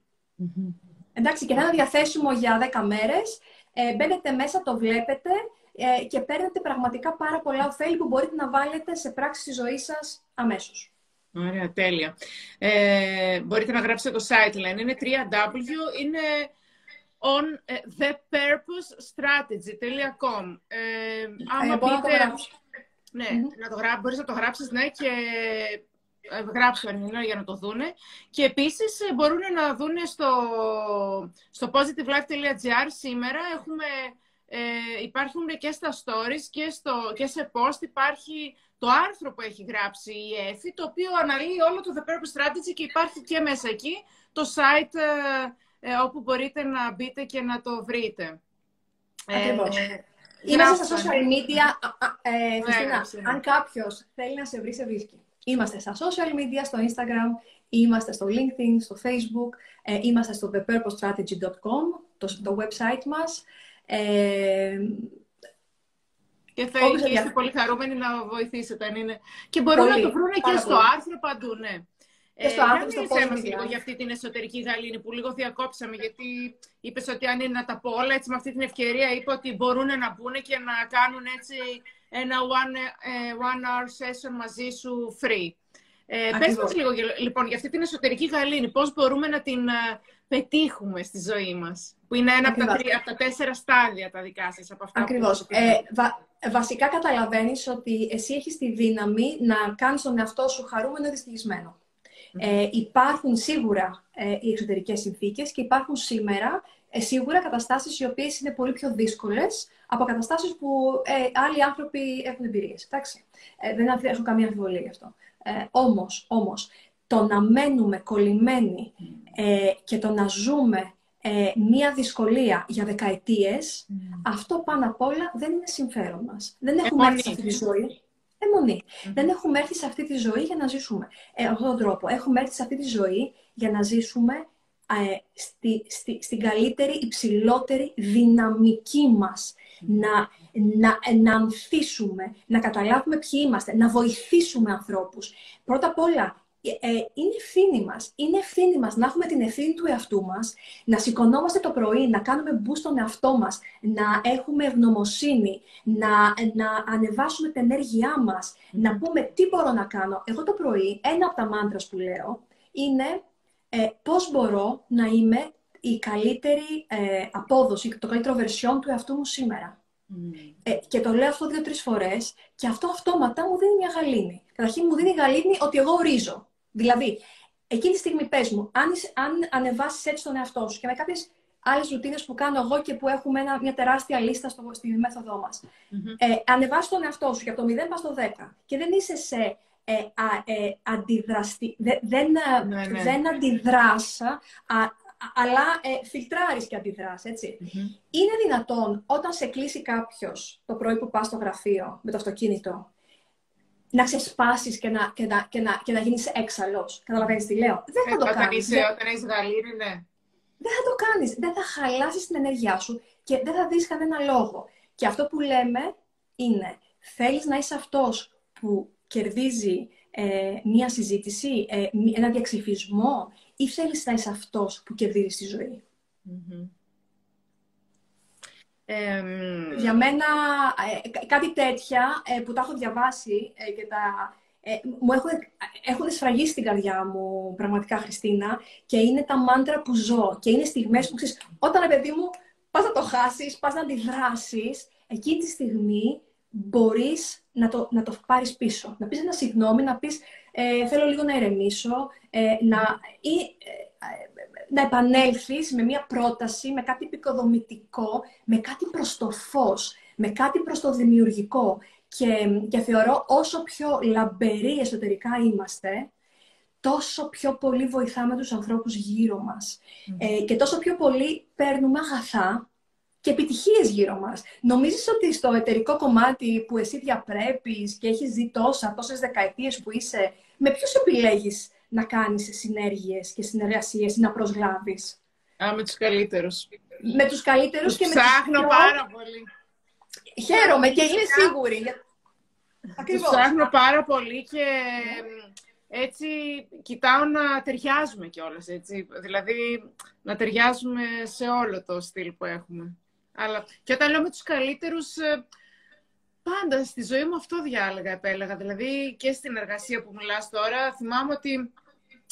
[1.14, 3.40] Εντάξει, και θα είναι διαθέσιμο για 10 μέρες.
[3.98, 5.30] μπαίνετε μέσα, το βλέπετε
[5.80, 9.78] ε, και παίρνετε πραγματικά πάρα πολλά ωφέλη που μπορείτε να βάλετε σε πράξη στη ζωή
[9.78, 10.92] σας αμέσως.
[11.38, 12.18] Ωραία, τέλεια.
[12.58, 14.82] Ε, μπορείτε να γράψετε το site, λένε.
[14.82, 15.56] Είναι 3W,
[16.02, 16.20] είναι
[17.20, 17.44] on
[18.00, 20.60] thepurposestrategy.com.
[20.68, 21.26] Ε,
[21.62, 22.34] άμα πείτε...
[23.12, 25.10] Ναι, να το γράψεις, μπορείς να το γράψεις, ναι, και
[26.30, 27.94] ε, γράψω είναι για να το δούνε.
[28.30, 30.32] Και επίσης ε, μπορούν να δούνε στο,
[31.50, 33.40] στο positivelife.gr σήμερα.
[33.56, 33.86] Έχουμε,
[34.48, 39.64] ε, υπάρχουν και στα stories και, στο, και σε post υπάρχει το άρθρο που έχει
[39.64, 43.70] γράψει η ΕΦΗ, το οποίο αναλύει όλο το The Purpose Strategy και υπάρχει και μέσα
[43.70, 43.96] εκεί
[44.32, 45.00] το site
[45.80, 48.40] ε, όπου μπορείτε να μπείτε και να το βρείτε.
[49.28, 49.78] Ακριβώς.
[49.78, 50.06] Ε,
[50.44, 51.90] Είμαστε στα social media.
[52.22, 55.20] Ε, Χριστίνα, αν κάποιος θέλει να σε βρει, σε βρίσκει.
[55.44, 59.50] Είμαστε στα social media, στο Instagram, είμαστε στο LinkedIn, στο Facebook,
[59.82, 63.44] ε, είμαστε στο thepurposestrategy.com, το, το website μας.
[63.86, 64.80] Ε,
[66.58, 66.80] και θα
[67.10, 68.86] είστε πολύ χαρούμενοι να βοηθήσετε.
[68.86, 69.20] Αν είναι...
[69.50, 71.76] Και μπορούν να το βρουν και στο άρθρο παντού, ναι.
[72.36, 73.44] Και στο ε, άρθρο, στο podcast.
[73.44, 77.66] λίγο για αυτή την εσωτερική γαλήνη που λίγο διακόψαμε, γιατί είπες ότι αν είναι να
[77.66, 80.76] τα πω όλα, έτσι με αυτή την ευκαιρία είπε ότι μπορούν να μπουν και να
[80.96, 81.58] κάνουν έτσι
[82.10, 82.76] ένα one,
[83.14, 85.50] ε, one hour session μαζί σου free.
[86.10, 86.90] Ε, πες μας λίγο
[87.20, 91.96] λοιπόν για αυτή την εσωτερική γαλήνη, πώς μπορούμε να την uh, πετύχουμε στη ζωή μας,
[92.08, 95.40] που είναι ένα από τα, από τα, τέσσερα στάδια τα δικά σας από αυτά Ακριβώς.
[95.40, 100.64] Που ε, βα, βασικά καταλαβαίνεις ότι εσύ έχεις τη δύναμη να κάνεις τον εαυτό σου
[100.64, 101.78] χαρούμενο ή δυστυχισμένο.
[102.40, 108.40] Ε, υπάρχουν σίγουρα ε, οι εξωτερικές συνθήκες και υπάρχουν σήμερα ε, σίγουρα καταστάσεις οι οποίες
[108.40, 112.84] είναι πολύ πιο δύσκολες από καταστάσεις που ε, άλλοι άνθρωποι έχουν εμπειρίες.
[112.84, 113.24] Εντάξει.
[113.60, 115.16] Ε, δεν έχω καμία αμφιβολία γι' αυτό.
[115.48, 116.70] Ε, όμως, όμως,
[117.08, 118.94] το να μένουμε κολλημένοι
[119.36, 123.88] ε, και το να ζούμε ε, μία δυσκολία για δεκαετίες,
[124.26, 126.56] αυτό πάνω απ' όλα δεν είναι συμφέρον μας.
[126.60, 128.02] Δεν έχουμε έρθει σε αυτή τη ζωή.
[128.40, 128.84] Αιμονή.
[129.14, 132.08] Δεν έχουμε έρθει σε αυτή τη ζωή για να ζήσουμε ε, αυτόν τον τρόπο.
[132.08, 137.94] Έχουμε έρθει σε αυτή τη ζωή για να ζήσουμε ε, στη, στη, στην καλύτερη, υψηλότερη
[137.96, 139.56] δυναμική μας.
[139.82, 140.30] Να,
[140.78, 145.34] να, να ανθίσουμε, να καταλάβουμε ποιοι είμαστε, να βοηθήσουμε ανθρώπους.
[145.64, 146.36] Πρώτα απ' όλα,
[146.80, 148.12] ε, είναι ευθύνη μας.
[148.16, 150.54] Είναι ευθύνη μας να έχουμε την ευθύνη του εαυτού μας,
[150.86, 156.84] να σηκωνόμαστε το πρωί, να κάνουμε boost στον εαυτό μας, να έχουμε ευγνωμοσύνη, να, να
[156.88, 160.24] ανεβάσουμε την ενέργειά μας, να πούμε τι μπορώ να κάνω.
[160.26, 163.22] Εγώ το πρωί, ένα από τα μάντρας που λέω, είναι
[163.70, 165.52] ε, πώς μπορώ να είμαι
[165.90, 169.82] η καλύτερη ε, απόδοση, το καλύτερο version του εαυτού μου σήμερα.
[170.64, 174.44] Ε, και το λέω αυτό δύο-τρεις φορές και αυτό αυτόματα μου δίνει μια γαλήνη.
[174.56, 176.48] Καταρχήν μου δίνει γαλήνη ότι εγώ ορίζω.
[176.72, 177.20] Δηλαδή,
[177.68, 181.30] εκείνη τη στιγμή πες μου, αν, αν ανεβάσεις έτσι τον εαυτό σου και με κάποιες
[181.60, 185.38] άλλες ρουτίνες που κάνω εγώ και που έχουμε ένα, μια τεράστια λίστα στο, στη μέθοδό
[185.38, 185.64] μας.
[185.64, 186.16] Mm-hmm.
[186.18, 189.16] Ε, ανεβάσει τον εαυτό σου και από το 0 πας στο 10 και δεν είσαι
[189.16, 189.94] σε ε,
[190.46, 191.76] ε, αντιδραστη...
[192.02, 193.04] δεν, ε, ναι, ναι.
[193.04, 194.22] δεν αντιδράς,
[195.34, 197.24] αλλά ε, φιλτράρεις και αντιδράς,
[198.10, 202.92] Είναι δυνατόν όταν σε κλείσει κάποιος το πρωί που πας στο γραφείο με το αυτοκίνητο,
[203.90, 207.02] να ξεσπάσεις και να, και να, και να, και να γίνεις έξαλλος.
[207.06, 208.68] Καταλαβαίνεις τι λέω; Δεν θα το κάνεις.
[208.68, 210.04] όταν είσαι γαλήνη, ναι.
[210.58, 211.36] Δεν θα το κάνεις.
[211.40, 214.66] Δεν θα χαλάσεις την ενέργειά σου και δεν θα δεις κανένα λόγο.
[214.96, 215.96] Και αυτό που λέμε
[216.36, 224.06] είναι, θέλεις να είσαι αυτός που κερδίζει ε, μία συζήτηση, ε, ένα διαξυφισμό ή θέλεις
[224.06, 225.84] να είσαι αυτός που κερδίζεις τη ζωή;
[229.78, 230.26] Για μένα
[231.04, 234.36] ε, κάτι τέτοια ε, που τα έχω διαβάσει και τα,
[235.00, 235.30] μου έχουν,
[235.86, 240.64] έχουν σφραγίσει την καρδιά μου πραγματικά Χριστίνα και είναι τα μάντρα που ζω και είναι
[240.64, 242.30] στιγμές που ξέρεις, όταν παιδί μου
[242.72, 248.16] πας να το χάσεις, πας να αντιδράσεις, εκείνη τη στιγμή μπορείς να το, να το
[248.26, 248.96] πάρεις πίσω.
[249.00, 250.20] Να πεις ένα συγγνώμη, να πεις
[250.60, 256.82] ε, θέλω λίγο να ηρεμήσω, ε, να, ή, ε, να επανέλθεις με μια πρόταση, με
[256.82, 261.80] κάτι επικοδομητικό, με κάτι προς το φως, με κάτι προς το δημιουργικό.
[262.08, 266.10] Και, και θεωρώ όσο πιο λαμπεροί εσωτερικά είμαστε,
[266.80, 269.80] τόσο πιο πολύ βοηθάμε τους ανθρώπους γύρω μας.
[270.18, 272.70] Ε, και τόσο πιο πολύ παίρνουμε αγαθά
[273.22, 274.44] και επιτυχίες γύρω μας.
[274.62, 279.92] Νομίζεις ότι στο εταιρικό κομμάτι που εσύ διαπρέπεις και έχεις δει τόσα, τόσες δεκαετίες που
[279.92, 285.22] είσαι, με ποιου επιλέγεις να κάνεις συνέργειες και συνεργασίες ή να προσλάβεις;
[285.58, 286.68] Α, με τους καλύτερους.
[287.16, 289.44] Με τους καλύτερους και με τους Ψάχνω πάρα πολύ.
[290.46, 291.84] Χαίρομαι και είμαι σίγουρη.
[293.06, 294.66] Τους ψάχνω πάρα πολύ και
[295.88, 296.28] έτσι
[296.82, 299.08] κοιτάω να ταιριάζουμε κιόλας, έτσι.
[299.22, 299.84] Δηλαδή,
[300.22, 302.98] να ταιριάζουμε σε όλο το στυλ που έχουμε.
[303.36, 305.46] Αλλά και όταν λέω με τους καλύτερους, ε,
[306.50, 308.56] πάντα στη ζωή μου αυτό διάλεγα, επέλεγα.
[308.56, 311.74] Δηλαδή και στην εργασία που μιλάς τώρα, θυμάμαι ότι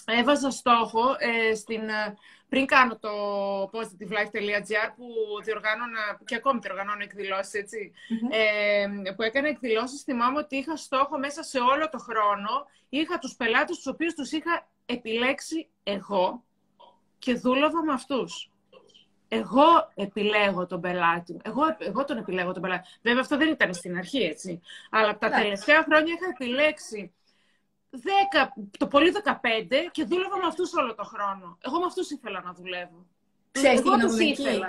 [0.05, 2.15] έβαζα στόχο ε, στην, ε,
[2.49, 3.09] πριν κάνω το
[3.63, 5.05] positivelife.gr που
[5.43, 7.91] διοργάνωνα και ακόμη διοργανώνω εκδηλώσεις, έτσι,
[8.29, 13.35] ε, που έκανε εκδηλώσεις, θυμάμαι ότι είχα στόχο μέσα σε όλο το χρόνο, είχα τους
[13.35, 16.43] πελάτες τους οποίους τους είχα επιλέξει εγώ
[17.17, 18.49] και δούλευα με αυτούς.
[19.27, 21.39] Εγώ επιλέγω τον πελάτη μου.
[21.43, 22.87] Εγώ, εγώ τον επιλέγω τον πελάτη.
[23.01, 24.61] Βέβαια αυτό δεν ήταν στην αρχή, έτσι.
[24.89, 25.35] Αλλά από τα ναι.
[25.35, 27.13] τελευταία χρόνια είχα επιλέξει
[27.95, 27.97] 10,
[28.77, 29.31] το πολύ 15
[29.91, 31.57] και δούλευα με αυτούς όλο το χρόνο.
[31.61, 33.05] Εγώ με αυτούς ήθελα να δουλεύω.
[33.51, 34.65] Ξέρεις τι γινόταν εκεί;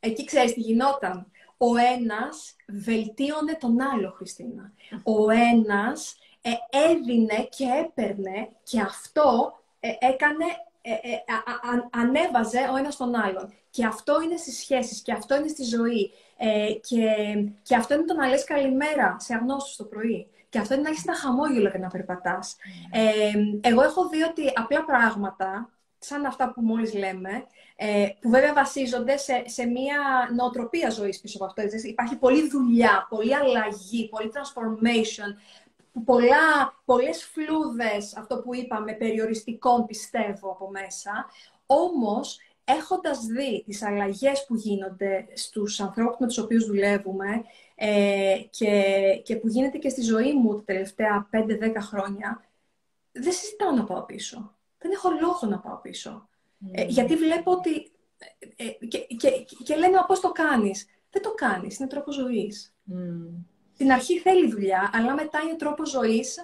[0.00, 4.72] Εκεί ξέρεις τι γινόταν; Ο ένας βελτίωνε τον άλλο, Χριστίνα.
[5.02, 6.50] Ο ένας ε,
[6.90, 10.44] έδινε και έπαιρνε και αυτό ε, έκανε,
[10.82, 11.22] ε, ε
[11.90, 13.52] ανέβαζε ο ένας τον άλλον.
[13.74, 16.12] Και αυτό είναι στις σχέσεις και αυτό είναι στη ζωή.
[16.80, 17.06] και,
[17.62, 20.26] και αυτό είναι το να λες καλημέρα σε αγνώστους το πρωί.
[20.48, 22.56] Και αυτό είναι να έχεις ένα χαμόγελο και να περπατάς.
[22.92, 27.46] Ε, εγώ έχω δει ότι απλά πράγματα, σαν αυτά που μόλις λέμε,
[27.76, 29.98] ε, που βέβαια βασίζονται σε, σε μια
[30.36, 31.62] νοοτροπία ζωής πίσω από αυτό.
[31.88, 35.30] υπάρχει πολλή δουλειά, πολλή αλλαγή, πολλή transformation,
[36.04, 41.26] πολλά, πολλές φλούδες, αυτό που είπαμε, περιοριστικών πιστεύω από μέσα.
[41.66, 47.44] Όμως, έχοντας δει τις αλλαγές που γίνονται στους ανθρώπους με τους οποίους δουλεύουμε,
[47.74, 48.82] ε, και,
[49.24, 52.44] και που γίνεται και στη ζωή μου τα τελευταία 5-10 χρόνια,
[53.12, 54.54] δεν συζητάω να πάω πίσω.
[54.78, 56.28] Δεν έχω λόγο να πάω πίσω.
[56.70, 57.92] Ε, γιατί βλέπω ότι...
[58.56, 59.30] Ε, και, και,
[59.64, 62.74] και λένε, πώς το κάνεις; Δεν το κάνεις, είναι τρόπος ζωής.
[62.92, 63.44] Mm.
[63.74, 66.38] Στην αρχή θέλει δουλειά, αλλά μετά είναι τρόπος ζωής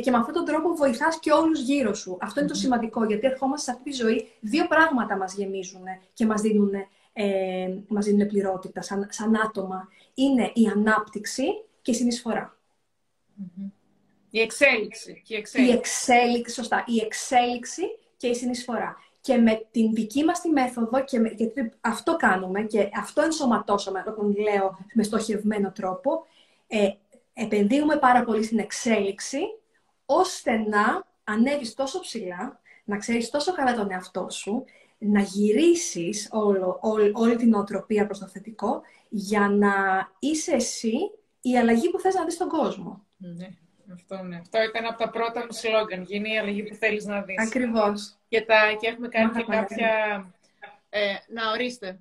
[0.00, 2.18] και με αυτόν τον τρόπο βοηθάς και όλους γύρω σου.
[2.20, 5.82] Αυτό είναι το σημαντικό, γιατί ερχόμαστε σε αυτή τη ζωή, δύο πράγματα μας γεμίζουν
[6.12, 6.70] και μας δίνουν
[7.16, 11.44] ε, μας δίνουν πληρότητα σαν, σαν άτομα είναι η ανάπτυξη
[11.82, 12.58] και η συνεισφορα
[14.30, 15.22] Η εξέλιξη.
[15.26, 15.72] Και η εξέλιξη.
[15.72, 16.84] Η εξέλιξη, σωστά.
[16.86, 17.82] Η εξέλιξη
[18.16, 18.96] και η συνεισφορά.
[19.20, 24.34] Και με την δική μας τη μέθοδο, και γιατί αυτό κάνουμε και αυτό ενσωματώσαμε όταν
[24.36, 26.26] λέω με στοχευμένο τρόπο,
[26.66, 26.88] ε,
[27.34, 29.38] επενδύουμε πάρα πολύ στην εξέλιξη,
[30.06, 34.64] ώστε να ανέβεις τόσο ψηλά, να ξέρεις τόσο καλά τον εαυτό σου
[34.98, 36.80] να γυρίσεις όλο,
[37.12, 39.74] όλη τη νοοτροπία προς το θετικό για να
[40.18, 40.96] είσαι εσύ
[41.40, 43.04] η αλλαγή που θες να δεις στον κόσμο.
[43.16, 43.48] Ναι,
[43.94, 44.36] αυτό, ναι.
[44.36, 46.02] αυτό ήταν από τα πρώτα μου σλόγκαν.
[46.02, 47.46] Γίνε η αλλαγή που θέλεις να δεις.
[47.46, 48.16] Ακριβώς.
[48.28, 49.90] Και, τα, και έχουμε κάνει και κάποια...
[50.90, 51.98] Ε, να ορίστε.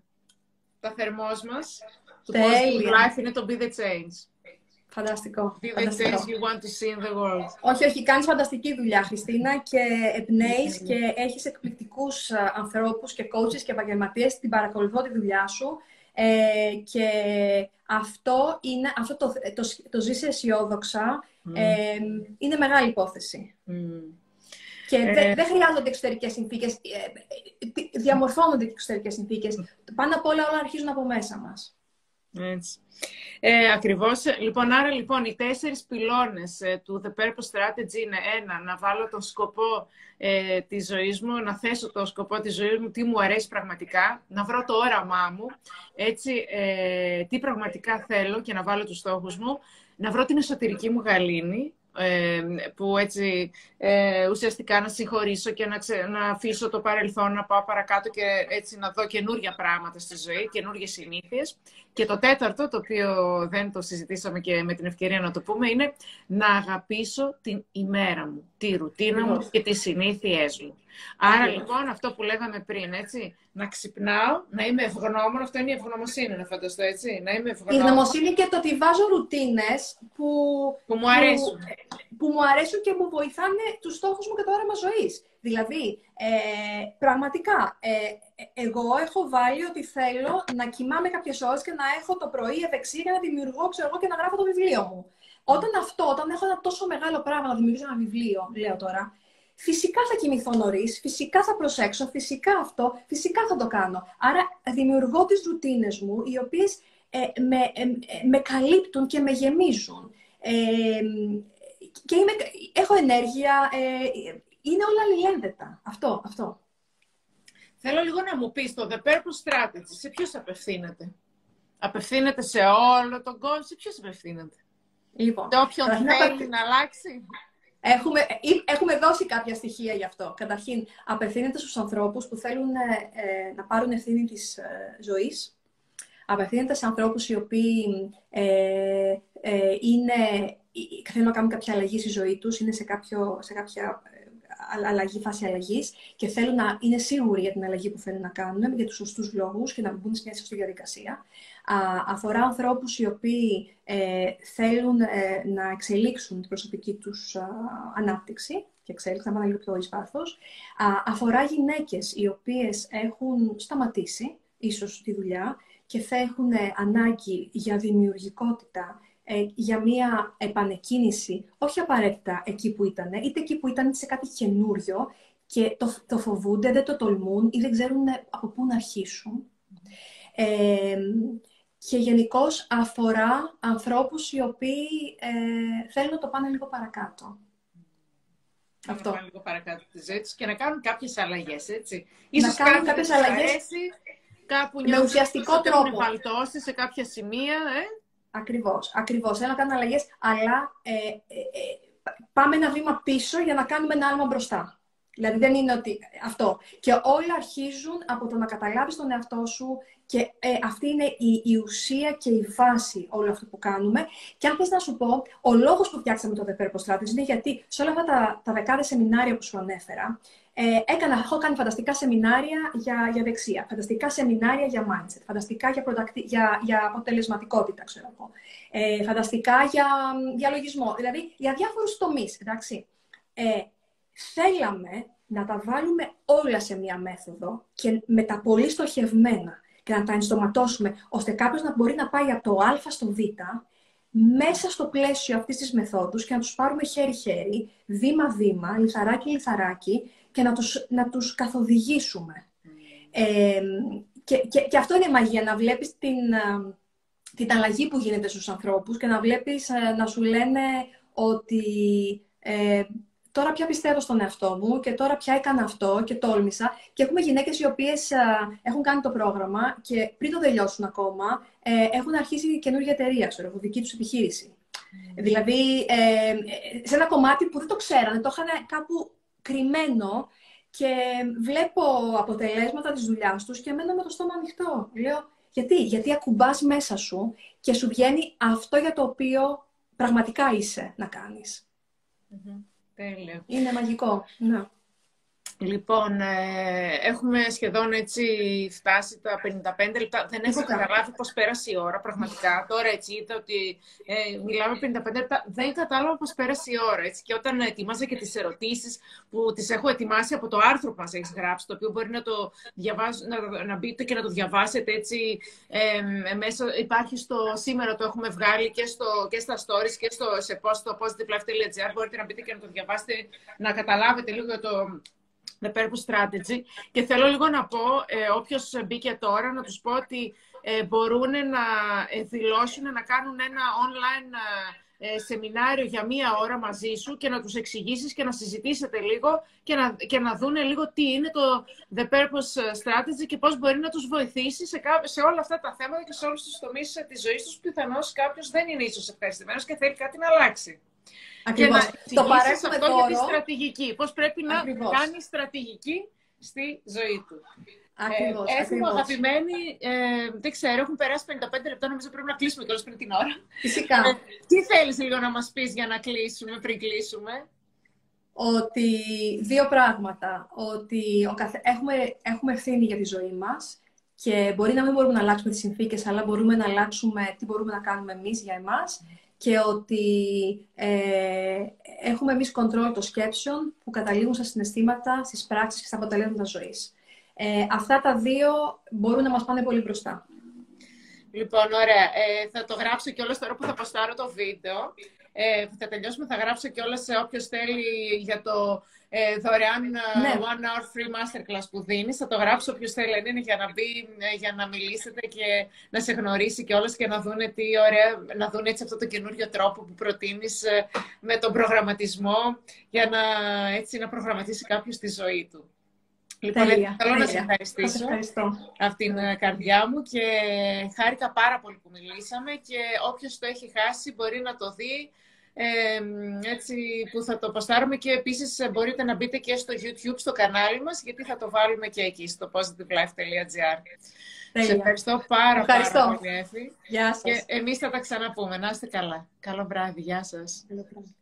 [0.79, 1.79] Τα θερμός μας,
[2.25, 4.27] το positive life είναι το be the change.
[4.93, 5.59] Φανταστικό.
[5.61, 7.45] Be the change you want to see in the world.
[7.61, 9.79] Όχι, όχι, κάνεις φανταστική δουλειά, Χριστίνα, και
[10.15, 14.39] εμπνέεις και έχεις εκπληκτικούς ε, ανθρώπους και coaches και επαγγελματίες.
[14.39, 15.77] Την παρακολουθώ τη δουλειά σου.
[16.13, 16.25] Ε,
[16.91, 17.09] και
[17.85, 21.23] αυτό, είναι, αυτό το, το, το ζήσει αισιόδοξα
[21.53, 21.97] ε,
[22.37, 23.55] είναι μεγάλη υπόθεση.
[24.89, 25.33] Και ε...
[25.33, 26.73] δεν χρειάζονται εξωτερικές συνθήκες.
[26.73, 26.79] Ε,
[27.99, 29.55] διαμορφώνονται και εξωτερικές συνθήκες.
[29.95, 31.77] Πάνω απ' όλα, όλα αρχίζουν από μέσα μας.
[32.39, 32.79] Έτσι.
[33.39, 34.23] Ε, ακριβώς.
[34.39, 39.09] Λοιπόν, άρα λοιπόν οι τέσσερις πυλώνες ε, του The Purpose Strategy είναι ένα, να βάλω
[39.09, 43.21] τον σκοπό ε, της ζωής μου, να θέσω τον σκοπό της ζωής μου, τι μου
[43.21, 45.45] αρέσει πραγματικά, να βρω το όραμά μου,
[45.95, 49.59] έτσι, ε, τι πραγματικά θέλω και να βάλω τους στόχους μου,
[49.95, 51.73] να βρω την εσωτερική μου γαλήνη,
[52.75, 55.77] που έτσι ε, ουσιαστικά να συγχωρήσω και να,
[56.09, 60.49] να αφήσω το παρελθόν να πάω παρακάτω και έτσι να δω καινούργια πράγματα στη ζωή,
[60.51, 61.57] καινούργιες συνήθειες.
[61.93, 65.69] Και το τέταρτο, το οποίο δεν το συζητήσαμε και με την ευκαιρία να το πούμε,
[65.69, 65.93] είναι
[66.25, 70.77] να αγαπήσω την ημέρα μου, τη ρουτίνα μου και τις συνήθειές μου.
[71.17, 75.73] Άρα λοιπόν αυτό που λέγαμε πριν, έτσι, να ξυπνάω, να είμαι ευγνώμων, αυτό είναι η
[75.73, 77.75] ευγνωμοσύνη, να φανταστώ, έτσι, να είμαι ευγνώμων.
[77.75, 80.29] Η ευγνωμοσύνη και το ότι βάζω ρουτίνες που,
[80.85, 81.57] που μου αρέσουν.
[82.17, 85.13] Που, μου αρέσουν και μου βοηθάνε τους στόχους μου και το όραμα ζωής.
[85.41, 85.85] Δηλαδή,
[86.27, 86.29] ε,
[86.99, 87.91] πραγματικά, ε,
[88.53, 93.01] εγώ έχω βάλει ότι θέλω να κοιμάμαι κάποιες ώρες και να έχω το πρωί ευεξία
[93.01, 95.11] για να δημιουργώ, ξέρω εγώ, και να γράφω το βιβλίο μου.
[95.43, 99.03] Όταν αυτό, όταν έχω ένα τόσο μεγάλο πράγμα να δημιουργήσω ένα βιβλίο, λέω τώρα,
[99.55, 104.07] Φυσικά θα κοιμηθώ νωρίς, φυσικά θα προσέξω, φυσικά αυτό, φυσικά θα το κάνω.
[104.19, 106.79] Άρα δημιουργώ τις ρουτίνες μου, οι οποίες
[107.09, 107.85] ε, με, ε,
[108.27, 110.11] με καλύπτουν και με γεμίζουν.
[110.39, 111.01] Ε,
[112.05, 112.31] και είμαι,
[112.73, 114.07] έχω ενέργεια, ε,
[114.61, 115.81] είναι όλα αλληλένδετα.
[115.83, 116.61] Αυτό, αυτό.
[117.77, 121.11] Θέλω λίγο να μου πεις το The Purpose Strategy, σε ποιους απευθύνεται;
[121.79, 124.55] Απευθύνεται σε όλο τον κόσμο, σε ποιους απευθύνεται;
[125.15, 127.25] Λοιπόν, σε όποιον θέλει να αλλάξει;
[127.85, 128.19] Έχουμε,
[128.65, 130.33] έχουμε δώσει κάποια στοιχεία γι' αυτό.
[130.37, 132.79] Καταρχήν, απευθύνεται στους ανθρώπους που θέλουν ε,
[133.13, 135.57] ε, να πάρουν ευθύνη της ε, ζωής.
[136.25, 137.85] απευθύνεται σε ανθρώπους οι οποίοι
[138.29, 140.13] ε, ε, είναι,
[141.11, 144.01] θέλουν να κάνουν κάποια αλλαγή στη ζωή τους, είναι σε, κάποιο, σε κάποια
[144.83, 148.75] αλλαγή, φάση αλλαγής και θέλουν να είναι σίγουροι για την αλλαγή που θέλουν να κάνουν
[148.75, 151.25] για τους σωστούς λόγους και να μπουν σε μια σωστή διαδικασία.
[152.07, 157.35] Αφορά ανθρώπους οι οποίοι ε, θέλουν ε, να εξελίξουν την προσωπική τους
[157.95, 158.65] ανάπτυξη.
[158.83, 159.89] Και εξέλιξη, να πάνε λίγο πιο εις
[161.05, 167.77] αφορά γυναίκες οι οποίες έχουν σταματήσει ίσως τη δουλειά και θα έχουν ε, ανάγκη για
[167.77, 174.05] δημιουργικότητα, ε, για μία επανεκκίνηση, όχι απαραίτητα εκεί που ήταν, είτε εκεί που ήταν σε
[174.05, 175.11] κάτι καινούριο
[175.45, 179.45] και το, το φοβούνται, δεν το τολμούν ή δεν ξέρουν από πού να αρχίσουν.
[180.35, 180.97] Ε,
[181.89, 187.37] και γενικώς αφορά ανθρώπους οι οποίοι ε, θέλουν να το πάνε λίγο παρακάτω.
[188.87, 189.09] Αυτό.
[189.09, 192.07] Να πάνε λίγο παρακάτω της ζωής και να κάνουν κάποιες αλλαγές, έτσι.
[192.29, 193.67] Ίσως να κάνουν κάποιες αλλαγές
[194.45, 195.87] κάπου με ουσιαστικό τρόπο.
[195.87, 198.03] Έχουν βαλτώσει σε κάποια σημεία, ε.
[198.31, 199.37] Ακριβώς, ακριβώς.
[199.37, 203.93] Θέλω να κάνω αλλαγές, αλλά ε, ε, ε, πάμε ένα βήμα πίσω για να κάνουμε
[203.93, 204.79] ένα άλμα μπροστά.
[205.15, 206.59] Δηλαδή δεν είναι ότι αυτό.
[206.79, 209.77] Και όλα αρχίζουν από το να καταλάβεις τον εαυτό σου
[210.13, 214.05] και ε, αυτή είναι η, η, ουσία και η βάση όλου αυτού που κάνουμε.
[214.37, 217.21] Και αν θες να σου πω, ο λόγος που φτιάξαμε το The Purpose Strategy είναι
[217.21, 220.19] γιατί σε όλα αυτά τα, τα δεκάδες σεμινάρια που σου ανέφερα,
[220.53, 225.83] ε, έκανα, έχω κάνει φανταστικά σεμινάρια για, για δεξία, φανταστικά σεμινάρια για mindset, φανταστικά για,
[226.13, 228.29] για, για αποτελεσματικότητα, ξέρω εγώ,
[228.71, 229.87] ε, φανταστικά για,
[230.35, 232.85] για λογισμό, δηλαδή για διάφορους τομείς, εντάξει.
[233.33, 233.61] Ε,
[234.13, 240.03] θέλαμε να τα βάλουμε όλα σε μία μέθοδο και με τα πολύ στοχευμένα και να
[240.03, 243.17] τα ενστοματώσουμε, ώστε κάποιος να μπορεί να πάει από το α στο β
[244.15, 250.53] μέσα στο πλαίσιο αυτής της μεθόδους και να τους πάρουμε χέρι-χέρι, βήμα-βήμα, λιθαράκι-λιθαράκι και να
[250.53, 252.33] τους, να τους καθοδηγήσουμε.
[253.11, 253.61] Ε,
[254.23, 256.75] και, και, και, αυτό είναι η μαγεία, να βλέπεις την, ε,
[257.35, 260.61] την αλλαγή που γίνεται στους ανθρώπους και να βλέπεις ε, να σου λένε
[261.13, 261.63] ότι
[262.39, 262.83] ε,
[263.33, 266.73] τώρα πια πιστεύω στον εαυτό μου και τώρα πια έκανα αυτό και τόλμησα.
[266.93, 268.11] Και έχουμε γυναίκες οι οποίες
[268.61, 273.51] έχουν κάνει το πρόγραμμα και πριν το τελειώσουν ακόμα, ε, έχουν αρχίσει καινούργια εταιρεία, ξέρω,
[273.53, 274.55] δική τους επιχείρηση.
[275.15, 276.35] Δηλαδή, ε,
[276.83, 279.11] σε ένα κομμάτι που δεν το ξέρανε, το είχαν κάπου
[279.41, 280.27] κρυμμένο
[280.69, 280.95] και
[281.41, 281.81] βλέπω
[282.17, 284.89] αποτελέσματα της δουλειάς τους και μένω με το στόμα ανοιχτό.
[284.93, 290.93] Λέω, γιατί, γιατί ακουμπάς μέσα σου και σου βγαίνει αυτό για το οποίο πραγματικά είσαι
[290.97, 291.67] να κάνεις.
[292.95, 293.43] Τέλειο.
[293.45, 294.25] Είναι μαγικό.
[294.37, 294.71] Να.
[295.65, 298.23] Λοιπόν, ε, έχουμε σχεδόν έτσι
[298.71, 300.27] φτάσει τα 55 λεπτά.
[300.29, 302.65] Δεν έχω καταλάβει πώς πέρασε η ώρα, πραγματικά.
[302.67, 305.43] Τώρα έτσι είδα ότι ε, μιλάμε 55 λεπτά.
[305.47, 307.01] Δεν κατάλαβα πώς πέρασε η ώρα.
[307.01, 307.23] Έτσι.
[307.23, 308.99] Και όταν ετοιμάζα και τις ερωτήσεις
[309.29, 312.21] που τις έχω ετοιμάσει από το άρθρο που μας έχεις γράψει, το οποίο μπορεί να
[312.21, 316.65] το διαβάζω, να, να μπείτε και να το διαβάσετε έτσι ε, μέσα.
[316.79, 320.75] Υπάρχει στο σήμερα, το έχουμε βγάλει και, στο, και στα stories και στο, σε post,
[320.75, 321.91] στο positivelife.gr.
[321.93, 323.13] Μπορείτε να μπείτε και να το διαβάσετε,
[323.57, 325.01] να καταλάβετε λίγο το
[325.61, 326.61] The Purpose Strategy.
[326.91, 331.31] Και θέλω λίγο να πω, ε, όποιος μπήκε τώρα, να τους πω ότι ε, μπορούν
[331.31, 331.63] να
[332.09, 334.35] ε, δηλώσουν, να κάνουν ένα online
[334.97, 339.43] ε, σεμινάριο για μία ώρα μαζί σου και να τους εξηγήσεις και να συζητήσετε λίγο
[339.63, 341.65] και να, και να δούνε λίγο τι είναι το
[341.95, 346.03] The Purpose Strategy και πώς μπορεί να τους βοηθήσει σε, σε όλα αυτά τα θέματα
[346.03, 347.57] και σε όλους τους τομείς της ζωής τους.
[347.57, 350.81] Πιθανώς κάποιος δεν είναι ίσως ευχαριστημένος και θέλει κάτι να αλλάξει.
[351.43, 351.85] Ακριβώς.
[351.85, 353.95] Και να το παρέχουμε αυτό για τη στρατηγική.
[353.95, 354.55] Πώς πρέπει να
[354.97, 356.07] κάνει στρατηγική
[356.39, 357.41] στη ζωή του.
[357.95, 362.63] Ακριβώς, ε, έχουμε αγαπημένοι, ε, δεν ξέρω, έχουν περάσει 55 λεπτά, νομίζω πρέπει να κλείσουμε
[362.65, 363.35] κιόλας πριν την ώρα.
[363.61, 363.95] Φυσικά.
[363.95, 364.11] Ε,
[364.47, 367.47] τι θέλεις λίγο να μας πεις για να κλείσουμε, πριν κλείσουμε;
[368.33, 368.89] Ότι
[369.41, 370.47] δύο πράγματα.
[370.53, 371.61] Ότι ο καθε...
[371.63, 373.77] έχουμε, έχουμε ευθύνη για τη ζωή μας
[374.15, 377.71] και μπορεί να μην μπορούμε να αλλάξουμε τις συνθήκες, αλλά μπορούμε να αλλάξουμε τι μπορούμε
[377.73, 379.01] να κάνουμε εμείς για εμάς
[379.43, 381.65] και ότι ε,
[382.01, 386.93] έχουμε εμείς κοντρόλ των σκέψεων που καταλήγουν στα συναισθήματα, στις πράξεις και στα αποτελέσματα ζωής.
[387.33, 388.51] Ε, αυτά τα δύο
[388.91, 390.25] μπορούν να μας πάνε πολύ μπροστά.
[391.31, 392.03] Λοιπόν, ωραία.
[392.03, 394.93] Ε, θα το γράψω και όλα τώρα που θα ποστάρω το βίντεο.
[395.33, 397.83] Ε, θα τελειώσουμε, θα γράψω και όλα σε όποιος θέλει
[398.21, 398.83] για το
[399.15, 400.33] ε, δωρεάν ε, ναι.
[400.51, 402.17] one hour free masterclass που δίνεις.
[402.17, 405.99] Θα το γράψω όποιος θέλει είναι για να μπει, ε, για να μιλήσετε και να
[405.99, 409.49] σε γνωρίσει και όλες και να δουν τι ωραία, να δουν έτσι αυτό το καινούριο
[409.49, 410.87] τρόπο που προτείνεις ε,
[411.19, 412.57] με τον προγραμματισμό
[412.89, 413.21] για να,
[413.67, 415.67] έτσι, να προγραμματίσει κάποιος τη ζωή του.
[416.39, 418.05] Λοιπόν, θέλω να σε ευχαριστήσω
[418.77, 420.21] από την καρδιά μου και
[420.95, 422.79] χάρηκα πάρα πολύ που μιλήσαμε και
[423.09, 425.22] όποιος το έχει χάσει μπορεί να το δει ε,
[426.53, 426.75] έτσι,
[427.11, 431.01] που θα το ποστάρουμε και επίσης μπορείτε να μπείτε και στο YouTube, στο κανάλι μας,
[431.03, 433.81] γιατί θα το βάλουμε και εκεί, στο positivelife.gr.
[434.61, 435.99] Σε ευχαριστώ πάρα, ευχαριστώ.
[435.99, 436.71] πάρα πολύ, Εφη.
[436.87, 437.23] Γεια σας.
[437.23, 438.57] Και εμείς θα τα ξαναπούμε.
[438.57, 439.27] Να είστε καλά.
[439.39, 440.01] Καλό βράδυ.
[440.01, 440.65] Γεια σας.
[440.67, 441.15] Καλό βράδυ.